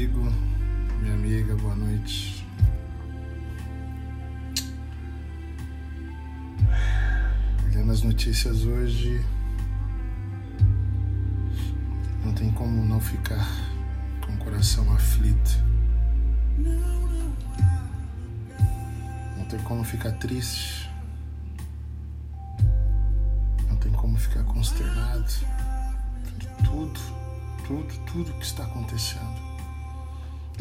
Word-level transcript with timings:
amigo, 0.00 0.32
minha 1.02 1.12
amiga, 1.12 1.54
boa 1.56 1.76
noite. 1.76 2.46
Olhando 7.66 7.92
as 7.92 8.00
notícias 8.00 8.64
hoje, 8.64 9.22
não 12.24 12.32
tem 12.32 12.50
como 12.52 12.82
não 12.82 12.98
ficar 12.98 13.46
com 14.24 14.32
o 14.32 14.38
coração 14.38 14.90
aflito. 14.90 15.62
Não 19.36 19.44
tem 19.50 19.58
como 19.60 19.84
ficar 19.84 20.12
triste. 20.12 20.90
Não 23.68 23.76
tem 23.76 23.92
como 23.92 24.16
ficar 24.16 24.44
consternado. 24.44 25.30
Tudo, 26.64 26.98
tudo, 27.66 28.06
tudo 28.06 28.32
que 28.38 28.46
está 28.46 28.64
acontecendo. 28.64 29.49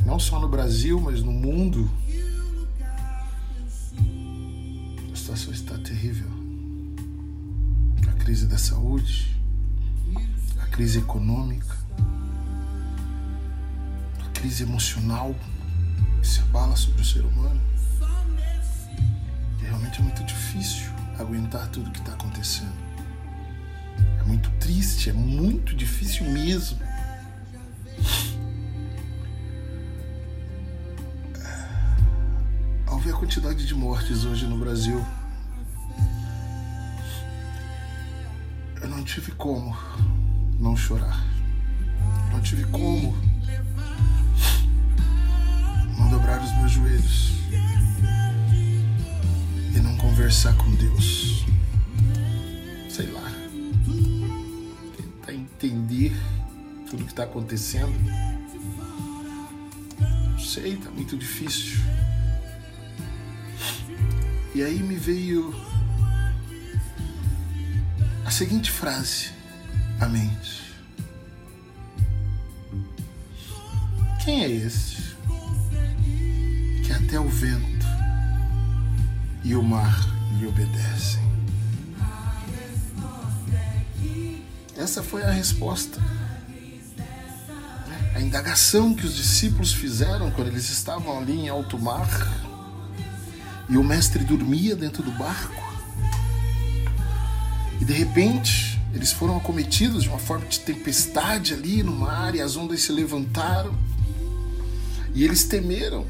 Não 0.06 0.20
só 0.20 0.40
no 0.40 0.48
Brasil, 0.48 1.00
mas 1.00 1.22
no 1.22 1.32
mundo. 1.32 1.90
A 5.12 5.16
situação 5.16 5.54
está 5.54 5.78
terrível. 5.78 6.30
A 8.08 8.14
crise 8.14 8.48
da 8.48 8.58
saúde, 8.58 9.40
a 10.60 10.66
crise 10.68 11.00
econômica, 11.00 11.78
a 14.26 14.30
crise 14.32 14.64
emocional 14.64 15.36
que 16.22 16.28
se 16.28 16.40
abala 16.42 16.76
sobre 16.76 17.02
o 17.02 17.06
ser 17.06 17.22
humano. 17.22 17.60
E 19.60 19.66
realmente 19.66 20.00
é 20.00 20.04
muito 20.04 20.24
difícil 20.24 20.90
aguentar 21.18 21.68
tudo 21.70 21.92
que 21.92 22.00
está 22.00 22.14
acontecendo. 22.14 22.74
É 24.20 24.24
muito 24.24 24.50
triste, 24.60 25.10
é 25.10 25.14
muito 25.14 25.76
difícil 25.76 26.26
mesmo. 26.30 26.80
Quantidade 33.30 33.64
de 33.68 33.76
mortes 33.76 34.26
hoje 34.26 34.48
no 34.48 34.58
Brasil, 34.58 35.06
eu 38.82 38.90
não 38.90 39.04
tive 39.04 39.32
como 39.34 39.78
não 40.60 40.76
chorar. 40.76 41.24
Não 42.32 42.42
tive 42.42 42.64
como 42.72 43.16
não 45.96 46.10
dobrar 46.10 46.42
os 46.44 46.52
meus 46.58 46.72
joelhos 46.72 47.34
e 49.76 49.80
não 49.80 49.96
conversar 49.98 50.56
com 50.58 50.74
Deus. 50.74 51.46
Sei 52.90 53.12
lá. 53.12 53.32
Tentar 54.98 55.34
entender 55.36 56.20
tudo 56.90 57.04
que 57.04 57.12
está 57.12 57.26
acontecendo. 57.26 57.94
Não 60.32 60.40
sei, 60.40 60.78
tá 60.78 60.90
muito 60.90 61.16
difícil. 61.16 61.78
E 64.54 64.64
aí 64.64 64.80
me 64.80 64.96
veio 64.96 65.54
a 68.26 68.32
seguinte 68.32 68.72
frase 68.72 69.30
à 70.00 70.08
mente: 70.08 70.74
Quem 74.24 74.44
é 74.44 74.50
esse 74.50 75.16
que 76.84 76.92
até 76.92 77.20
o 77.20 77.30
vento 77.30 77.86
e 79.44 79.54
o 79.54 79.62
mar 79.62 80.04
lhe 80.40 80.48
obedecem? 80.48 81.30
Essa 84.76 85.04
foi 85.04 85.24
a 85.24 85.32
resposta. 85.32 86.02
A 88.16 88.20
indagação 88.20 88.96
que 88.96 89.06
os 89.06 89.16
discípulos 89.16 89.72
fizeram 89.72 90.32
quando 90.32 90.48
eles 90.48 90.70
estavam 90.70 91.20
ali 91.20 91.34
em 91.34 91.50
alto 91.50 91.78
mar 91.78 92.10
e 93.70 93.78
o 93.78 93.84
mestre 93.84 94.24
dormia 94.24 94.76
dentro 94.76 95.04
do 95.04 95.12
barco. 95.12 95.64
E 97.80 97.86
de 97.86 97.94
repente, 97.94 98.82
eles 98.94 99.12
foram 99.12 99.38
acometidos 99.38 100.04
de 100.04 100.10
uma 100.10 100.18
forma 100.18 100.46
de 100.48 100.60
tempestade 100.60 101.54
ali 101.54 101.84
no 101.84 101.96
mar 101.96 102.34
e 102.34 102.42
as 102.42 102.58
ondas 102.58 102.82
se 102.82 102.92
levantaram. 102.92 103.78
E 105.14 105.24
eles 105.24 105.44
temeram 105.44 106.06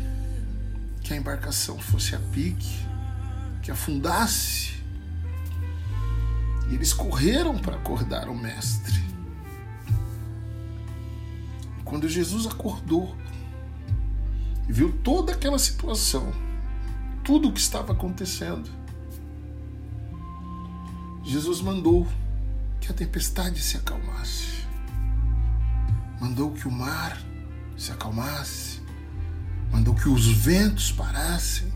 que 1.01 1.13
a 1.13 1.17
embarcação 1.17 1.77
fosse 1.77 2.15
a 2.15 2.19
pique, 2.19 2.79
que 3.61 3.69
afundasse. 3.69 4.73
E 6.69 6.75
eles 6.75 6.93
correram 6.93 7.57
para 7.57 7.75
acordar 7.75 8.29
o 8.29 8.35
mestre. 8.35 9.03
Quando 11.83 12.07
Jesus 12.07 12.45
acordou 12.45 13.15
e 14.67 14.71
viu 14.71 14.93
toda 15.03 15.33
aquela 15.33 15.57
situação, 15.57 16.31
tudo 17.29 17.49
o 17.49 17.51
que 17.51 17.59
estava 17.59 17.93
acontecendo, 17.93 18.67
Jesus 21.23 21.61
mandou 21.61 22.07
que 22.81 22.89
a 22.89 22.93
tempestade 22.93 23.61
se 23.61 23.77
acalmasse. 23.77 24.65
Mandou 26.19 26.51
que 26.51 26.67
o 26.67 26.71
mar 26.71 27.21
se 27.77 27.91
acalmasse. 27.91 28.81
Mandou 29.71 29.93
que 29.93 30.09
os 30.09 30.25
ventos 30.25 30.91
parassem. 30.91 31.71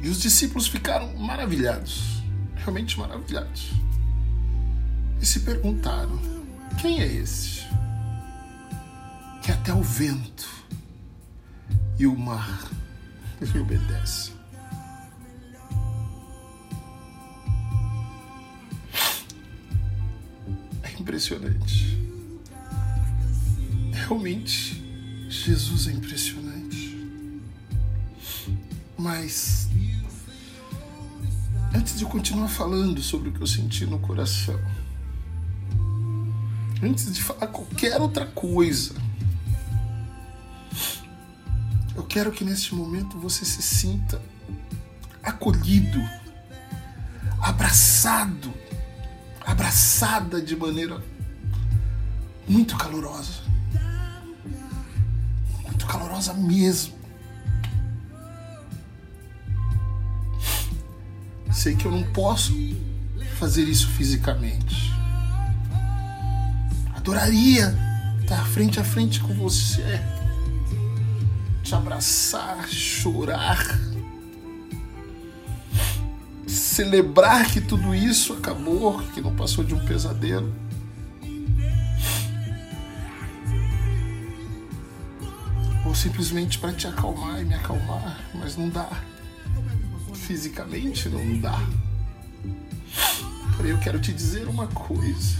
E 0.00 0.08
os 0.08 0.18
discípulos 0.18 0.66
ficaram 0.66 1.14
maravilhados, 1.18 2.22
realmente 2.56 2.98
maravilhados. 2.98 3.72
E 5.20 5.26
se 5.26 5.40
perguntaram: 5.40 6.18
quem 6.80 7.02
é 7.02 7.06
esse? 7.06 7.60
Que 9.42 9.52
até 9.52 9.74
o 9.74 9.82
vento 9.82 10.48
e 11.98 12.06
o 12.06 12.16
mar 12.16 12.81
lhe 13.40 13.58
obedecem. 13.58 14.34
É 20.82 20.92
impressionante. 21.00 21.98
Realmente, 23.92 24.82
Jesus 25.28 25.88
é 25.88 25.92
impressionante. 25.92 26.98
Mas, 28.96 29.68
antes 31.74 31.98
de 31.98 32.04
eu 32.04 32.08
continuar 32.08 32.48
falando 32.48 33.02
sobre 33.02 33.30
o 33.30 33.32
que 33.32 33.40
eu 33.40 33.46
senti 33.46 33.86
no 33.86 33.98
coração, 33.98 34.60
antes 36.82 37.12
de 37.12 37.22
falar 37.22 37.46
qualquer 37.48 38.00
outra 38.00 38.26
coisa, 38.26 38.94
quero 42.12 42.30
que 42.30 42.44
neste 42.44 42.74
momento 42.74 43.18
você 43.18 43.42
se 43.42 43.62
sinta 43.62 44.20
acolhido, 45.22 45.98
abraçado, 47.40 48.52
abraçada 49.40 50.42
de 50.42 50.54
maneira 50.54 51.02
muito 52.46 52.76
calorosa. 52.76 53.40
Muito 55.62 55.86
calorosa 55.86 56.34
mesmo. 56.34 56.92
Sei 61.50 61.74
que 61.74 61.86
eu 61.86 61.90
não 61.92 62.02
posso 62.12 62.52
fazer 63.38 63.62
isso 63.62 63.88
fisicamente. 63.88 64.92
Adoraria 66.94 67.74
estar 68.20 68.46
frente 68.48 68.78
a 68.78 68.84
frente 68.84 69.18
com 69.18 69.32
você 69.32 70.21
te 71.72 71.76
abraçar, 71.76 72.68
chorar, 72.68 73.80
celebrar 76.46 77.50
que 77.50 77.62
tudo 77.62 77.94
isso 77.94 78.34
acabou, 78.34 78.98
que 79.14 79.22
não 79.22 79.34
passou 79.34 79.64
de 79.64 79.72
um 79.74 79.82
pesadelo. 79.82 80.54
Ou 85.86 85.94
simplesmente 85.94 86.58
para 86.58 86.74
te 86.74 86.86
acalmar 86.86 87.40
e 87.40 87.46
me 87.46 87.54
acalmar, 87.54 88.20
mas 88.34 88.54
não 88.54 88.68
dá. 88.68 88.90
Fisicamente 90.12 91.08
não 91.08 91.40
dá. 91.40 91.58
Porém, 93.56 93.72
eu 93.72 93.78
quero 93.78 93.98
te 93.98 94.12
dizer 94.12 94.46
uma 94.46 94.66
coisa. 94.66 95.38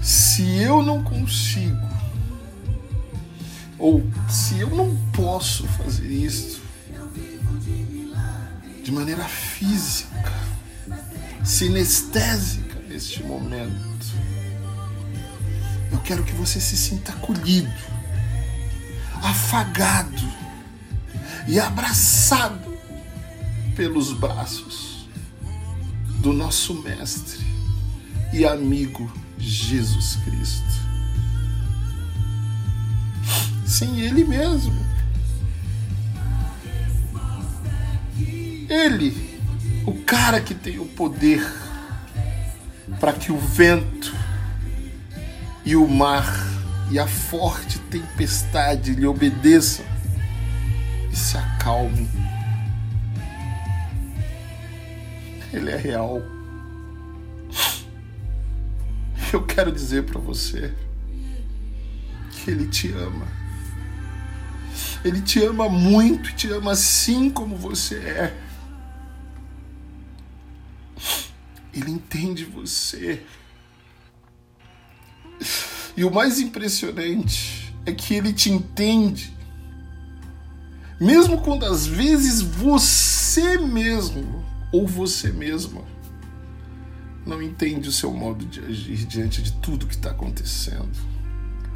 Se 0.00 0.62
eu 0.62 0.82
não 0.82 1.02
consigo 1.02 1.95
ou 3.78 4.02
se 4.28 4.60
eu 4.60 4.70
não 4.70 4.96
posso 5.12 5.66
fazer 5.68 6.08
isso 6.08 6.62
de 8.82 8.92
maneira 8.92 9.24
física, 9.24 10.32
sinestésica 11.44 12.78
neste 12.88 13.22
momento, 13.22 14.06
eu 15.90 15.98
quero 16.00 16.22
que 16.22 16.32
você 16.32 16.60
se 16.60 16.76
sinta 16.76 17.12
acolhido, 17.12 17.72
afagado 19.22 20.22
e 21.48 21.58
abraçado 21.58 22.76
pelos 23.74 24.12
braços 24.12 25.08
do 26.20 26.32
nosso 26.32 26.74
Mestre 26.82 27.44
e 28.32 28.44
amigo 28.44 29.12
Jesus 29.38 30.16
Cristo. 30.24 30.85
Sim, 33.66 34.00
Ele 34.00 34.24
mesmo. 34.24 34.86
Ele, 38.68 39.40
o 39.86 39.94
cara 40.04 40.40
que 40.40 40.54
tem 40.54 40.78
o 40.78 40.86
poder 40.86 41.44
para 42.98 43.12
que 43.12 43.30
o 43.30 43.38
vento 43.38 44.14
e 45.64 45.76
o 45.76 45.86
mar 45.86 46.26
e 46.90 46.98
a 46.98 47.06
forte 47.06 47.78
tempestade 47.80 48.92
lhe 48.92 49.06
obedeçam 49.06 49.84
e 51.10 51.16
se 51.16 51.36
acalmem. 51.36 52.08
Ele 55.52 55.70
é 55.70 55.76
real. 55.76 56.22
Eu 59.32 59.42
quero 59.44 59.72
dizer 59.72 60.04
para 60.04 60.20
você 60.20 60.72
que 62.30 62.50
Ele 62.50 62.66
te 62.68 62.92
ama. 62.92 63.45
Ele 65.06 65.20
te 65.20 65.40
ama 65.40 65.68
muito, 65.68 66.34
te 66.34 66.48
ama 66.48 66.72
assim 66.72 67.30
como 67.30 67.54
você 67.54 67.94
é. 67.94 68.36
Ele 71.72 71.92
entende 71.92 72.44
você. 72.44 73.22
E 75.96 76.02
o 76.02 76.10
mais 76.10 76.40
impressionante 76.40 77.72
é 77.86 77.92
que 77.92 78.14
ele 78.14 78.32
te 78.32 78.50
entende, 78.50 79.32
mesmo 81.00 81.40
quando 81.40 81.64
às 81.66 81.86
vezes 81.86 82.42
você 82.42 83.58
mesmo 83.58 84.44
ou 84.72 84.88
você 84.88 85.30
mesma 85.30 85.84
não 87.24 87.40
entende 87.40 87.88
o 87.88 87.92
seu 87.92 88.12
modo 88.12 88.44
de 88.44 88.58
agir 88.58 89.06
diante 89.06 89.40
de 89.40 89.52
tudo 89.52 89.86
que 89.86 89.94
está 89.94 90.10
acontecendo, 90.10 90.98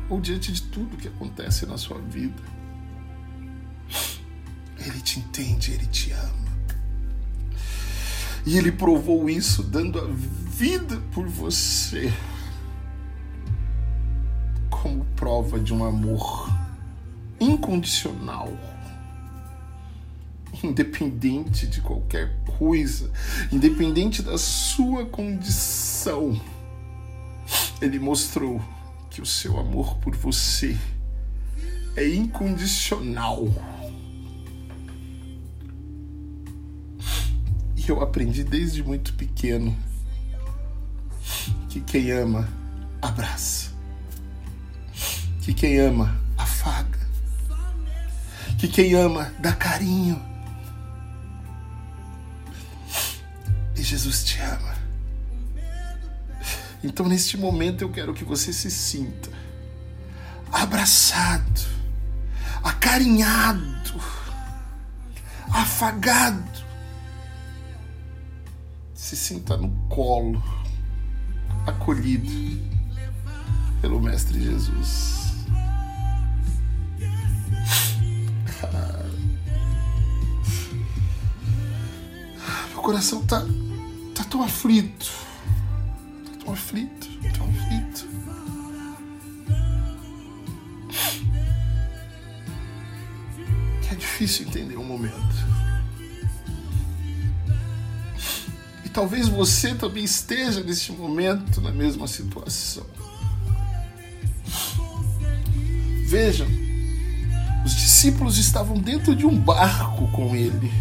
ou 0.08 0.20
diante 0.20 0.50
de 0.50 0.62
tudo 0.62 0.96
que 0.96 1.06
acontece 1.06 1.64
na 1.64 1.78
sua 1.78 1.98
vida. 1.98 2.59
Ele 4.80 5.00
te 5.00 5.20
entende, 5.20 5.72
ele 5.72 5.86
te 5.86 6.12
ama. 6.12 6.50
E 8.46 8.56
ele 8.56 8.72
provou 8.72 9.28
isso 9.28 9.62
dando 9.62 9.98
a 9.98 10.06
vida 10.06 11.00
por 11.12 11.26
você 11.26 12.12
como 14.70 15.04
prova 15.14 15.60
de 15.60 15.74
um 15.74 15.84
amor 15.84 16.50
incondicional 17.38 18.50
independente 20.64 21.66
de 21.66 21.80
qualquer 21.80 22.36
coisa, 22.58 23.10
independente 23.50 24.22
da 24.22 24.36
sua 24.38 25.06
condição. 25.06 26.40
Ele 27.80 27.98
mostrou 27.98 28.60
que 29.08 29.20
o 29.20 29.26
seu 29.26 29.58
amor 29.58 29.96
por 29.96 30.14
você 30.14 30.76
é 31.96 32.06
incondicional. 32.08 33.48
E 37.80 37.88
eu 37.88 38.02
aprendi 38.02 38.44
desde 38.44 38.84
muito 38.84 39.14
pequeno 39.14 39.76
que 41.70 41.80
quem 41.80 42.10
ama 42.10 42.46
abraça, 43.00 43.70
que 45.40 45.54
quem 45.54 45.78
ama 45.78 46.20
afaga, 46.36 47.00
que 48.58 48.68
quem 48.68 48.94
ama 48.94 49.32
dá 49.40 49.52
carinho 49.52 50.30
Jesus 53.90 54.22
te 54.22 54.38
ama. 54.40 54.74
Então, 56.82 57.08
neste 57.08 57.36
momento, 57.36 57.82
eu 57.82 57.90
quero 57.90 58.14
que 58.14 58.24
você 58.24 58.52
se 58.52 58.70
sinta 58.70 59.28
abraçado, 60.52 61.60
acarinhado, 62.62 64.00
afagado. 65.52 66.69
Se 69.10 69.16
sinta 69.16 69.56
no 69.56 69.68
colo, 69.88 70.40
acolhido 71.66 72.30
pelo 73.80 74.00
Mestre 74.00 74.40
Jesus. 74.40 75.32
Meu 82.70 82.80
coração 82.80 83.22
está 83.22 83.44
tão 84.30 84.44
aflito. 84.44 85.10
Tô 86.22 86.30
tão 86.44 86.52
aflito, 86.52 87.08
tão 87.36 87.48
aflito. 87.48 88.06
Que 93.82 93.92
é 93.92 93.96
difícil 93.96 94.46
entender 94.46 94.76
o 94.76 94.82
um 94.82 94.84
momento. 94.84 95.79
E 98.90 98.92
talvez 98.92 99.28
você 99.28 99.72
também 99.72 100.02
esteja 100.02 100.64
neste 100.64 100.90
momento 100.90 101.60
na 101.60 101.70
mesma 101.70 102.08
situação. 102.08 102.84
Vejam, 106.08 106.48
os 107.64 107.72
discípulos 107.72 108.36
estavam 108.36 108.76
dentro 108.76 109.14
de 109.14 109.24
um 109.24 109.38
barco 109.38 110.10
com 110.10 110.34
ele 110.34 110.72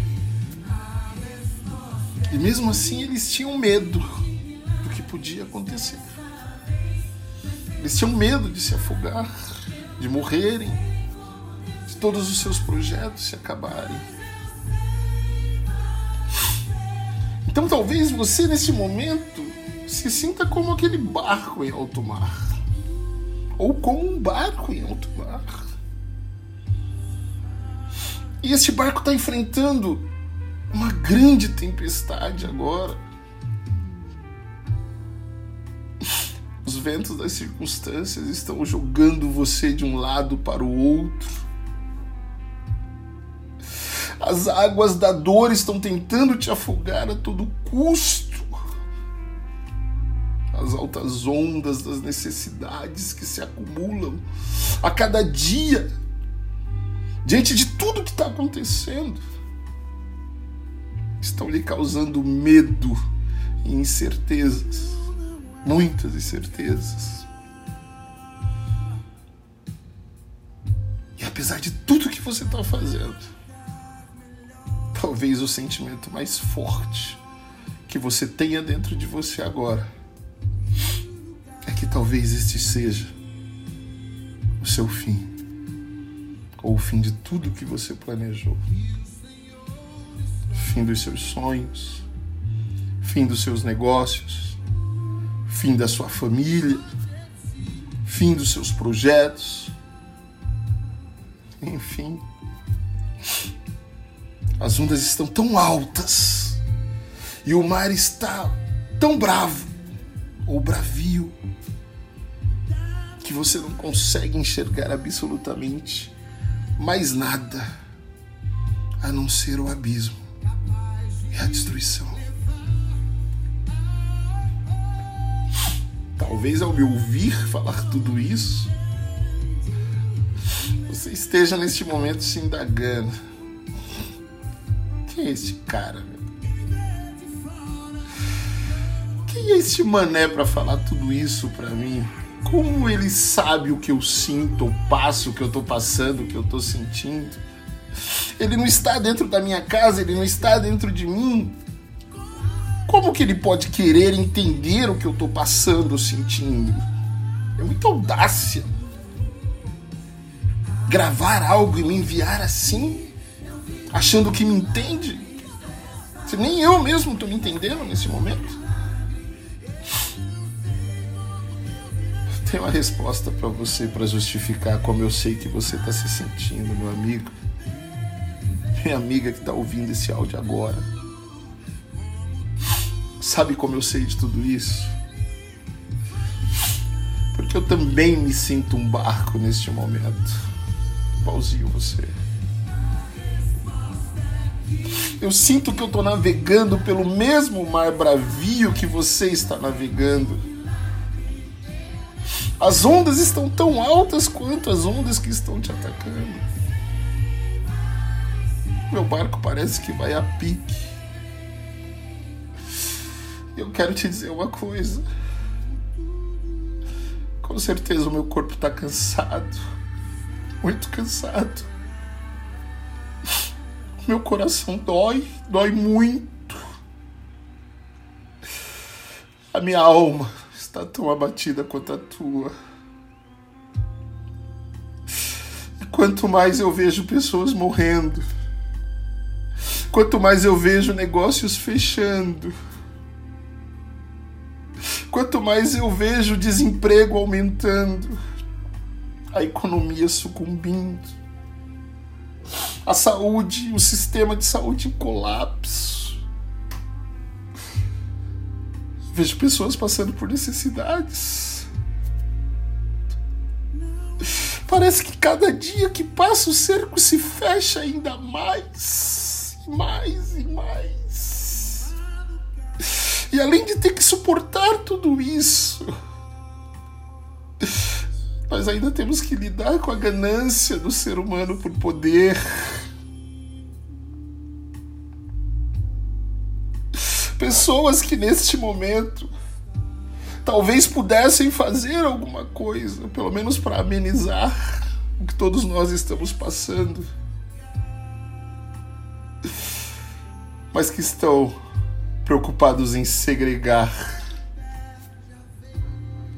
e 2.32 2.36
mesmo 2.36 2.68
assim 2.68 3.04
eles 3.04 3.32
tinham 3.32 3.56
medo 3.56 4.00
do 4.82 4.90
que 4.90 5.02
podia 5.02 5.44
acontecer. 5.44 5.98
Eles 7.78 7.96
tinham 7.96 8.12
medo 8.12 8.50
de 8.50 8.60
se 8.60 8.74
afogar, 8.74 9.30
de 10.00 10.08
morrerem, 10.08 10.70
de 11.86 11.96
todos 11.96 12.28
os 12.28 12.40
seus 12.40 12.58
projetos 12.58 13.22
se 13.22 13.36
acabarem. 13.36 13.96
Então 17.48 17.68
talvez 17.68 18.10
você 18.10 18.46
nesse 18.46 18.72
momento 18.72 19.44
se 19.86 20.10
sinta 20.10 20.46
como 20.46 20.72
aquele 20.72 20.98
barco 20.98 21.64
em 21.64 21.70
alto 21.70 22.02
mar. 22.02 22.48
Ou 23.58 23.74
como 23.74 24.14
um 24.14 24.18
barco 24.18 24.72
em 24.72 24.82
alto 24.82 25.08
mar. 25.16 25.66
E 28.42 28.52
esse 28.52 28.72
barco 28.72 29.00
está 29.00 29.12
enfrentando 29.12 30.08
uma 30.72 30.90
grande 30.92 31.48
tempestade 31.48 32.46
agora. 32.46 32.96
Os 36.64 36.76
ventos 36.76 37.16
das 37.16 37.32
circunstâncias 37.32 38.28
estão 38.28 38.64
jogando 38.64 39.28
você 39.28 39.72
de 39.72 39.84
um 39.84 39.96
lado 39.96 40.38
para 40.38 40.62
o 40.64 40.74
outro. 40.74 41.49
As 44.20 44.46
águas 44.48 44.96
da 44.96 45.12
dor 45.12 45.50
estão 45.50 45.80
tentando 45.80 46.36
te 46.36 46.50
afogar 46.50 47.08
a 47.08 47.16
todo 47.16 47.50
custo. 47.70 48.44
As 50.52 50.74
altas 50.74 51.26
ondas 51.26 51.80
das 51.80 52.02
necessidades 52.02 53.14
que 53.14 53.24
se 53.24 53.40
acumulam 53.40 54.20
a 54.82 54.90
cada 54.90 55.24
dia 55.24 55.90
diante 57.24 57.54
de 57.54 57.64
tudo 57.64 58.04
que 58.04 58.10
está 58.10 58.26
acontecendo 58.26 59.18
estão 61.20 61.48
lhe 61.48 61.62
causando 61.62 62.22
medo 62.22 62.94
e 63.64 63.74
incertezas, 63.74 64.96
muitas 65.64 66.14
incertezas. 66.14 67.26
E 71.18 71.24
apesar 71.24 71.58
de 71.58 71.70
tudo 71.70 72.10
que 72.10 72.20
você 72.20 72.44
está 72.44 72.62
fazendo, 72.64 73.39
talvez 75.10 75.42
o 75.42 75.48
sentimento 75.48 76.08
mais 76.08 76.38
forte 76.38 77.18
que 77.88 77.98
você 77.98 78.28
tenha 78.28 78.62
dentro 78.62 78.94
de 78.94 79.06
você 79.06 79.42
agora 79.42 79.84
é 81.66 81.72
que 81.72 81.84
talvez 81.84 82.32
este 82.32 82.60
seja 82.60 83.12
o 84.62 84.66
seu 84.66 84.86
fim, 84.86 85.28
ou 86.62 86.76
o 86.76 86.78
fim 86.78 87.00
de 87.00 87.10
tudo 87.10 87.50
que 87.50 87.64
você 87.64 87.92
planejou 87.94 88.56
fim 90.72 90.84
dos 90.84 91.02
seus 91.02 91.20
sonhos, 91.22 92.04
fim 93.02 93.26
dos 93.26 93.42
seus 93.42 93.64
negócios, 93.64 94.56
fim 95.48 95.74
da 95.74 95.88
sua 95.88 96.08
família, 96.08 96.78
fim 98.06 98.32
dos 98.32 98.52
seus 98.52 98.70
projetos, 98.70 99.72
enfim. 101.60 102.20
As 104.60 104.78
ondas 104.78 105.02
estão 105.02 105.26
tão 105.26 105.58
altas 105.58 106.58
e 107.46 107.54
o 107.54 107.66
mar 107.66 107.90
está 107.90 108.54
tão 109.00 109.18
bravo 109.18 109.66
ou 110.46 110.60
bravio 110.60 111.32
que 113.24 113.32
você 113.32 113.58
não 113.58 113.70
consegue 113.70 114.36
enxergar 114.36 114.92
absolutamente 114.92 116.12
mais 116.78 117.12
nada 117.12 117.66
a 119.02 119.10
não 119.10 119.28
ser 119.28 119.58
o 119.58 119.68
abismo 119.68 120.20
é 121.32 121.38
a 121.40 121.46
destruição. 121.46 122.06
Talvez 126.18 126.60
ao 126.60 126.72
me 126.72 126.82
ouvir 126.82 127.32
falar 127.48 127.88
tudo 127.90 128.18
isso, 128.18 128.68
você 130.88 131.10
esteja 131.10 131.56
neste 131.56 131.84
momento 131.84 132.22
se 132.22 132.38
indagando. 132.38 133.29
Quem 135.20 135.28
é 135.28 135.32
este 135.32 135.52
cara? 135.66 136.02
Quem 139.26 139.50
é 139.50 139.58
este 139.58 139.84
mané 139.84 140.26
para 140.26 140.46
falar 140.46 140.78
tudo 140.78 141.12
isso 141.12 141.50
para 141.50 141.68
mim? 141.68 142.02
Como 142.50 142.88
ele 142.88 143.10
sabe 143.10 143.70
o 143.70 143.76
que 143.76 143.90
eu 143.90 144.00
sinto, 144.00 144.68
o 144.68 144.74
passo, 144.88 145.28
o 145.28 145.32
que 145.34 145.42
eu 145.42 145.52
tô 145.52 145.62
passando, 145.62 146.22
o 146.22 146.26
que 146.26 146.34
eu 146.34 146.42
tô 146.42 146.58
sentindo? 146.58 147.36
Ele 148.38 148.56
não 148.56 148.64
está 148.64 148.98
dentro 148.98 149.28
da 149.28 149.40
minha 149.40 149.60
casa, 149.60 150.00
ele 150.00 150.14
não 150.14 150.24
está 150.24 150.58
dentro 150.58 150.90
de 150.90 151.06
mim. 151.06 151.54
Como 152.86 153.12
que 153.12 153.22
ele 153.22 153.34
pode 153.34 153.68
querer 153.68 154.14
entender 154.14 154.88
o 154.88 154.96
que 154.96 155.04
eu 155.04 155.12
tô 155.12 155.28
passando, 155.28 155.98
sentindo? 155.98 156.74
É 157.58 157.62
muita 157.62 157.88
audácia. 157.88 158.64
Gravar 160.88 161.42
algo 161.42 161.78
e 161.78 161.84
me 161.84 161.94
enviar 161.94 162.40
assim, 162.40 163.09
achando 163.92 164.30
que 164.30 164.44
me 164.44 164.54
entende. 164.54 165.18
Nem 166.38 166.60
eu 166.60 166.80
mesmo 166.80 167.16
tô 167.16 167.26
me 167.26 167.34
entendendo 167.34 167.84
nesse 167.84 168.08
momento. 168.08 168.58
Tem 172.50 172.58
uma 172.58 172.70
resposta 172.70 173.30
para 173.30 173.48
você 173.48 173.86
para 173.86 174.06
justificar 174.06 174.80
como 174.80 175.02
eu 175.02 175.10
sei 175.10 175.36
que 175.36 175.48
você 175.48 175.76
está 175.76 175.92
se 175.92 176.08
sentindo, 176.08 176.74
meu 176.76 176.90
amigo. 176.90 177.30
Minha 178.84 178.96
amiga 178.96 179.30
que 179.32 179.38
está 179.38 179.52
ouvindo 179.52 179.90
esse 179.90 180.10
áudio 180.10 180.38
agora. 180.38 180.78
Sabe 183.20 183.54
como 183.54 183.74
eu 183.74 183.82
sei 183.82 184.04
de 184.04 184.16
tudo 184.16 184.44
isso? 184.44 184.82
Porque 187.36 187.56
eu 187.56 187.62
também 187.62 188.16
me 188.16 188.32
sinto 188.32 188.76
um 188.76 188.88
barco 188.88 189.38
neste 189.38 189.70
momento. 189.70 190.32
Igualzinho 191.20 191.68
você. 191.68 192.08
Eu 195.20 195.30
sinto 195.30 195.72
que 195.72 195.82
eu 195.82 195.86
estou 195.86 196.02
navegando 196.02 196.78
pelo 196.78 197.04
mesmo 197.04 197.68
mar 197.68 197.92
bravio 197.92 198.72
que 198.72 198.86
você 198.86 199.26
está 199.26 199.56
navegando 199.56 200.50
as 202.60 202.84
ondas 202.84 203.16
estão 203.16 203.48
tão 203.48 203.80
altas 203.80 204.28
quanto 204.28 204.68
as 204.68 204.84
ondas 204.84 205.18
que 205.18 205.30
estão 205.30 205.58
te 205.58 205.72
atacando. 205.72 206.28
Meu 208.92 209.02
barco 209.02 209.40
parece 209.40 209.80
que 209.80 209.92
vai 209.92 210.12
a 210.12 210.20
pique. 210.20 210.76
Eu 213.56 213.70
quero 213.70 213.94
te 213.94 214.06
dizer 214.06 214.30
uma 214.30 214.48
coisa. 214.48 215.02
Com 217.40 217.58
certeza 217.58 218.06
o 218.06 218.12
meu 218.12 218.24
corpo 218.24 218.52
está 218.52 218.70
cansado. 218.70 219.58
Muito 220.62 220.90
cansado. 220.90 221.64
Meu 224.08 224.18
coração 224.18 224.78
dói, 224.78 225.26
dói 225.48 225.70
muito. 225.70 226.56
A 229.52 229.60
minha 229.60 229.78
alma 229.78 230.30
está 230.54 230.86
tão 230.86 231.10
abatida 231.10 231.62
quanto 231.62 231.92
a 231.92 231.98
tua. 231.98 232.50
E 235.80 235.86
quanto 235.86 236.28
mais 236.28 236.60
eu 236.60 236.72
vejo 236.72 237.04
pessoas 237.04 237.52
morrendo, 237.52 238.22
quanto 239.92 240.18
mais 240.18 240.44
eu 240.44 240.56
vejo 240.56 240.94
negócios 240.94 241.56
fechando, 241.56 242.54
quanto 245.10 245.40
mais 245.40 245.74
eu 245.74 245.90
vejo 245.90 246.36
desemprego 246.36 247.18
aumentando, 247.18 248.18
a 249.32 249.42
economia 249.42 250.08
sucumbindo, 250.08 251.19
a 252.86 252.94
saúde, 252.94 253.72
o 253.72 253.78
sistema 253.78 254.34
de 254.34 254.44
saúde 254.44 254.88
em 254.88 254.90
colapso 254.92 256.00
Vejo 259.12 259.36
pessoas 259.36 259.74
passando 259.74 260.12
por 260.12 260.28
necessidades. 260.28 261.66
Parece 264.66 265.04
que 265.04 265.16
cada 265.18 265.52
dia 265.52 265.90
que 265.90 266.04
passa 266.04 266.48
o 266.48 266.54
cerco 266.54 266.98
se 266.98 267.18
fecha 267.18 267.80
ainda 267.80 268.16
mais, 268.16 269.58
e 269.66 269.70
mais 269.70 270.36
e 270.36 270.44
mais. 270.44 271.92
E 273.32 273.40
além 273.40 273.64
de 273.64 273.76
ter 273.76 273.92
que 273.92 274.02
suportar 274.02 274.78
tudo 274.78 275.20
isso, 275.20 275.84
nós 278.50 278.66
ainda 278.66 278.90
temos 278.90 279.20
que 279.20 279.36
lidar 279.36 279.78
com 279.78 279.92
a 279.92 279.94
ganância 279.94 280.76
do 280.76 280.90
ser 280.90 281.20
humano 281.20 281.56
por 281.56 281.70
poder. 281.70 282.36
Pessoas 287.38 288.02
que 288.02 288.16
neste 288.16 288.56
momento 288.56 289.30
talvez 290.44 290.84
pudessem 290.84 291.48
fazer 291.48 292.04
alguma 292.04 292.44
coisa, 292.46 293.06
pelo 293.08 293.30
menos 293.30 293.56
para 293.56 293.78
amenizar 293.78 294.52
o 295.20 295.24
que 295.24 295.34
todos 295.34 295.64
nós 295.64 295.92
estamos 295.92 296.32
passando, 296.32 297.06
mas 300.74 300.90
que 300.90 301.00
estão 301.00 301.54
preocupados 302.24 302.96
em 302.96 303.04
segregar, 303.04 303.92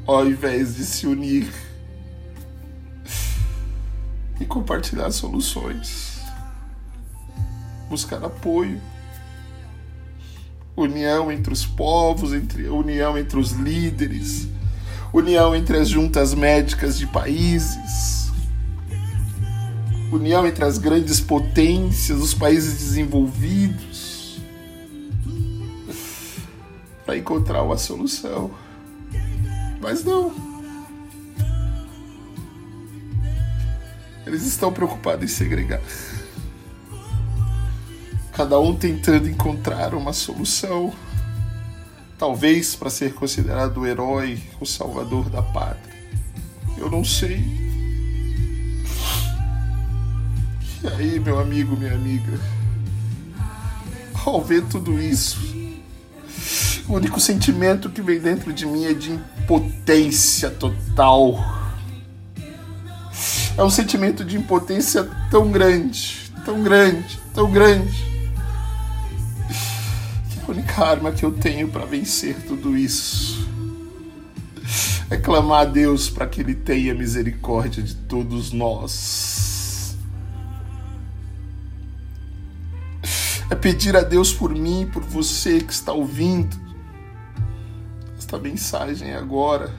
ao 0.06 0.26
invés 0.26 0.76
de 0.76 0.84
se 0.84 1.06
unir 1.06 1.71
e 4.42 4.44
compartilhar 4.44 5.10
soluções, 5.12 6.20
buscar 7.88 8.22
apoio. 8.24 8.80
União 10.76 11.30
entre 11.30 11.52
os 11.52 11.64
povos, 11.64 12.32
entre, 12.32 12.66
união 12.68 13.16
entre 13.16 13.38
os 13.38 13.52
líderes, 13.52 14.48
união 15.12 15.54
entre 15.54 15.76
as 15.76 15.88
juntas 15.88 16.34
médicas 16.34 16.98
de 16.98 17.06
países, 17.06 18.32
união 20.10 20.46
entre 20.46 20.64
as 20.64 20.78
grandes 20.78 21.20
potências, 21.20 22.18
os 22.18 22.34
países 22.34 22.78
desenvolvidos, 22.78 24.40
para 27.04 27.16
encontrar 27.16 27.62
uma 27.62 27.76
solução. 27.76 28.50
Mas 29.80 30.02
não. 30.02 30.41
Eles 34.32 34.46
estão 34.46 34.72
preocupados 34.72 35.24
em 35.24 35.28
segregar 35.28 35.80
cada 38.32 38.58
um 38.58 38.74
tentando 38.74 39.28
encontrar 39.28 39.94
uma 39.94 40.12
solução, 40.12 40.92
talvez 42.18 42.74
para 42.74 42.88
ser 42.88 43.14
considerado 43.14 43.78
o 43.78 43.86
herói, 43.86 44.42
o 44.58 44.64
salvador 44.64 45.28
da 45.28 45.42
pátria. 45.42 45.94
Eu 46.78 46.90
não 46.90 47.04
sei. 47.04 47.44
E 50.82 50.88
aí, 50.88 51.20
meu 51.20 51.38
amigo, 51.38 51.76
minha 51.76 51.94
amiga, 51.94 52.40
ao 54.24 54.42
ver 54.42 54.64
tudo 54.64 55.00
isso, 55.00 55.38
o 56.88 56.94
único 56.94 57.20
sentimento 57.20 57.90
que 57.90 58.00
vem 58.00 58.18
dentro 58.18 58.52
de 58.52 58.66
mim 58.66 58.86
é 58.86 58.94
de 58.94 59.12
impotência 59.12 60.50
total. 60.50 61.61
É 63.56 63.62
um 63.62 63.70
sentimento 63.70 64.24
de 64.24 64.36
impotência 64.36 65.08
tão 65.30 65.50
grande, 65.50 66.32
tão 66.44 66.62
grande, 66.62 67.18
tão 67.34 67.50
grande 67.50 68.12
única 70.48 70.84
arma 70.84 71.12
que 71.12 71.24
eu 71.24 71.32
tenho 71.32 71.68
para 71.68 71.86
vencer 71.86 72.36
tudo 72.46 72.76
isso 72.76 73.42
é 75.12 75.16
clamar 75.18 75.60
a 75.60 75.64
Deus 75.66 76.08
para 76.08 76.26
que 76.26 76.40
Ele 76.40 76.54
tenha 76.54 76.94
misericórdia 76.94 77.82
de 77.82 77.94
todos 77.94 78.50
nós. 78.50 79.94
É 83.50 83.54
pedir 83.54 83.94
a 83.94 84.00
Deus 84.00 84.32
por 84.32 84.54
mim, 84.54 84.88
por 84.90 85.02
você 85.02 85.60
que 85.60 85.72
está 85.72 85.92
ouvindo 85.92 86.58
esta 88.16 88.38
mensagem 88.38 89.12
agora. 89.12 89.70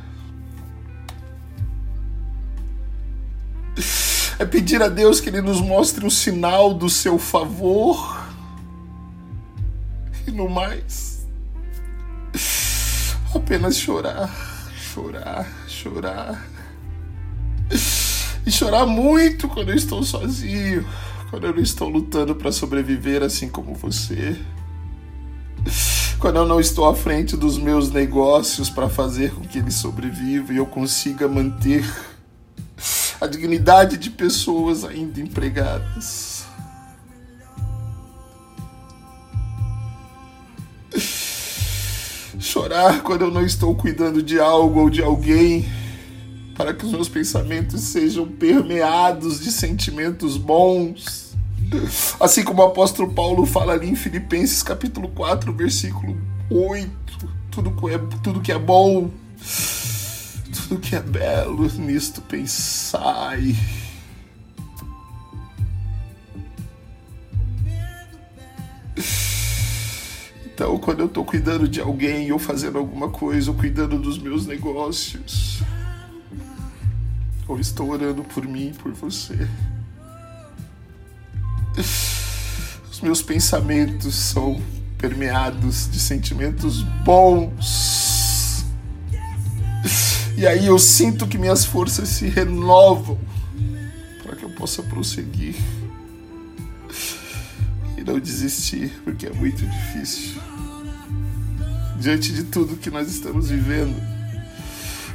É 4.40 4.46
pedir 4.46 4.82
a 4.82 4.90
Deus 4.90 5.20
que 5.20 5.30
Ele 5.30 5.42
nos 5.42 5.62
mostre 5.62 6.06
um 6.06 6.10
sinal 6.10 6.74
do 6.74 6.90
seu 6.90 7.18
favor 7.18 8.24
e 10.26 10.32
no 10.32 10.50
mais, 10.50 11.28
apenas 13.36 13.78
chorar, 13.78 14.34
chorar, 14.74 15.46
chorar. 15.68 16.48
E 18.46 18.52
chorar 18.52 18.86
muito 18.86 19.48
quando 19.50 19.70
eu 19.70 19.76
estou 19.76 20.04
sozinho, 20.04 20.86
quando 21.30 21.48
eu 21.48 21.54
não 21.54 21.62
estou 21.62 21.90
lutando 21.90 22.36
para 22.36 22.52
sobreviver 22.52 23.22
assim 23.22 23.50
como 23.50 23.74
você. 23.74 24.38
Quando 26.20 26.38
eu 26.38 26.48
não 26.48 26.60
estou 26.60 26.88
à 26.88 26.96
frente 26.96 27.36
dos 27.36 27.58
meus 27.58 27.92
negócios 27.92 28.70
para 28.70 28.88
fazer 28.88 29.34
com 29.34 29.42
que 29.42 29.60
eles 29.60 29.76
sobrevivam 29.76 30.56
e 30.56 30.58
eu 30.58 30.66
consiga 30.66 31.28
manter 31.28 31.86
a 33.20 33.28
dignidade 33.28 33.98
de 33.98 34.10
pessoas 34.10 34.84
ainda 34.84 35.20
empregadas. 35.20 36.46
Chorar 42.40 43.02
quando 43.02 43.22
eu 43.24 43.32
não 43.32 43.46
estou 43.46 43.74
cuidando 43.76 44.22
de 44.22 44.40
algo 44.40 44.82
ou 44.82 44.90
de 44.90 45.02
alguém, 45.02 45.66
para 46.56 46.74
que 46.74 46.86
os 46.86 46.92
meus 46.92 47.10
pensamentos 47.10 47.82
sejam 47.82 48.28
permeados 48.28 49.40
de 49.40 49.52
sentimentos 49.52 50.38
bons. 50.38 51.36
Assim 52.20 52.44
como 52.44 52.62
o 52.62 52.66
apóstolo 52.66 53.12
Paulo 53.12 53.46
fala 53.46 53.74
ali 53.74 53.90
em 53.90 53.96
Filipenses 53.96 54.62
capítulo 54.62 55.08
4, 55.10 55.52
versículo 55.54 56.16
8, 56.50 56.90
tudo 57.50 57.72
que 57.72 57.90
é, 57.90 57.98
tudo 58.22 58.42
que 58.42 58.52
é 58.52 58.60
bom, 58.60 59.10
tudo 60.74 60.80
que 60.80 60.96
é 60.96 61.00
belo, 61.00 61.68
nisto 61.80 62.22
pensai. 62.22 63.56
Então, 70.46 70.78
quando 70.80 71.02
eu 71.02 71.06
estou 71.08 71.26
cuidando 71.26 71.68
de 71.68 71.82
alguém, 71.82 72.32
ou 72.32 72.40
fazendo 72.40 72.78
alguma 72.78 73.10
coisa, 73.10 73.52
ou 73.52 73.58
cuidando 73.58 74.00
dos 74.00 74.18
meus 74.18 74.46
negócios, 74.46 75.62
ou 77.48 77.60
estou 77.60 77.90
orando 77.90 78.24
por 78.24 78.46
mim, 78.48 78.74
por 78.82 78.94
você, 78.94 79.48
os 82.92 83.02
meus 83.02 83.22
pensamentos 83.22 84.16
são 84.16 84.62
permeados 84.98 85.90
de 85.92 86.00
sentimentos 86.00 86.82
bons. 87.04 87.84
E 90.38 90.48
aí 90.48 90.68
eu 90.68 90.80
sinto 90.80 91.28
que 91.28 91.38
minhas 91.38 91.64
forças 91.64 92.10
se 92.10 92.28
renovam 92.28 93.20
para 94.24 94.36
que 94.36 94.44
eu 94.44 94.50
possa 94.50 94.82
prosseguir 94.84 95.56
e 97.98 98.04
não 98.04 98.20
desistir, 98.20 98.92
porque 99.04 99.28
é 99.28 99.34
muito 99.34 99.66
difícil. 99.66 100.42
Diante 102.00 102.34
de 102.34 102.44
tudo 102.44 102.76
que 102.76 102.90
nós 102.90 103.10
estamos 103.10 103.50
vivendo, 103.50 103.96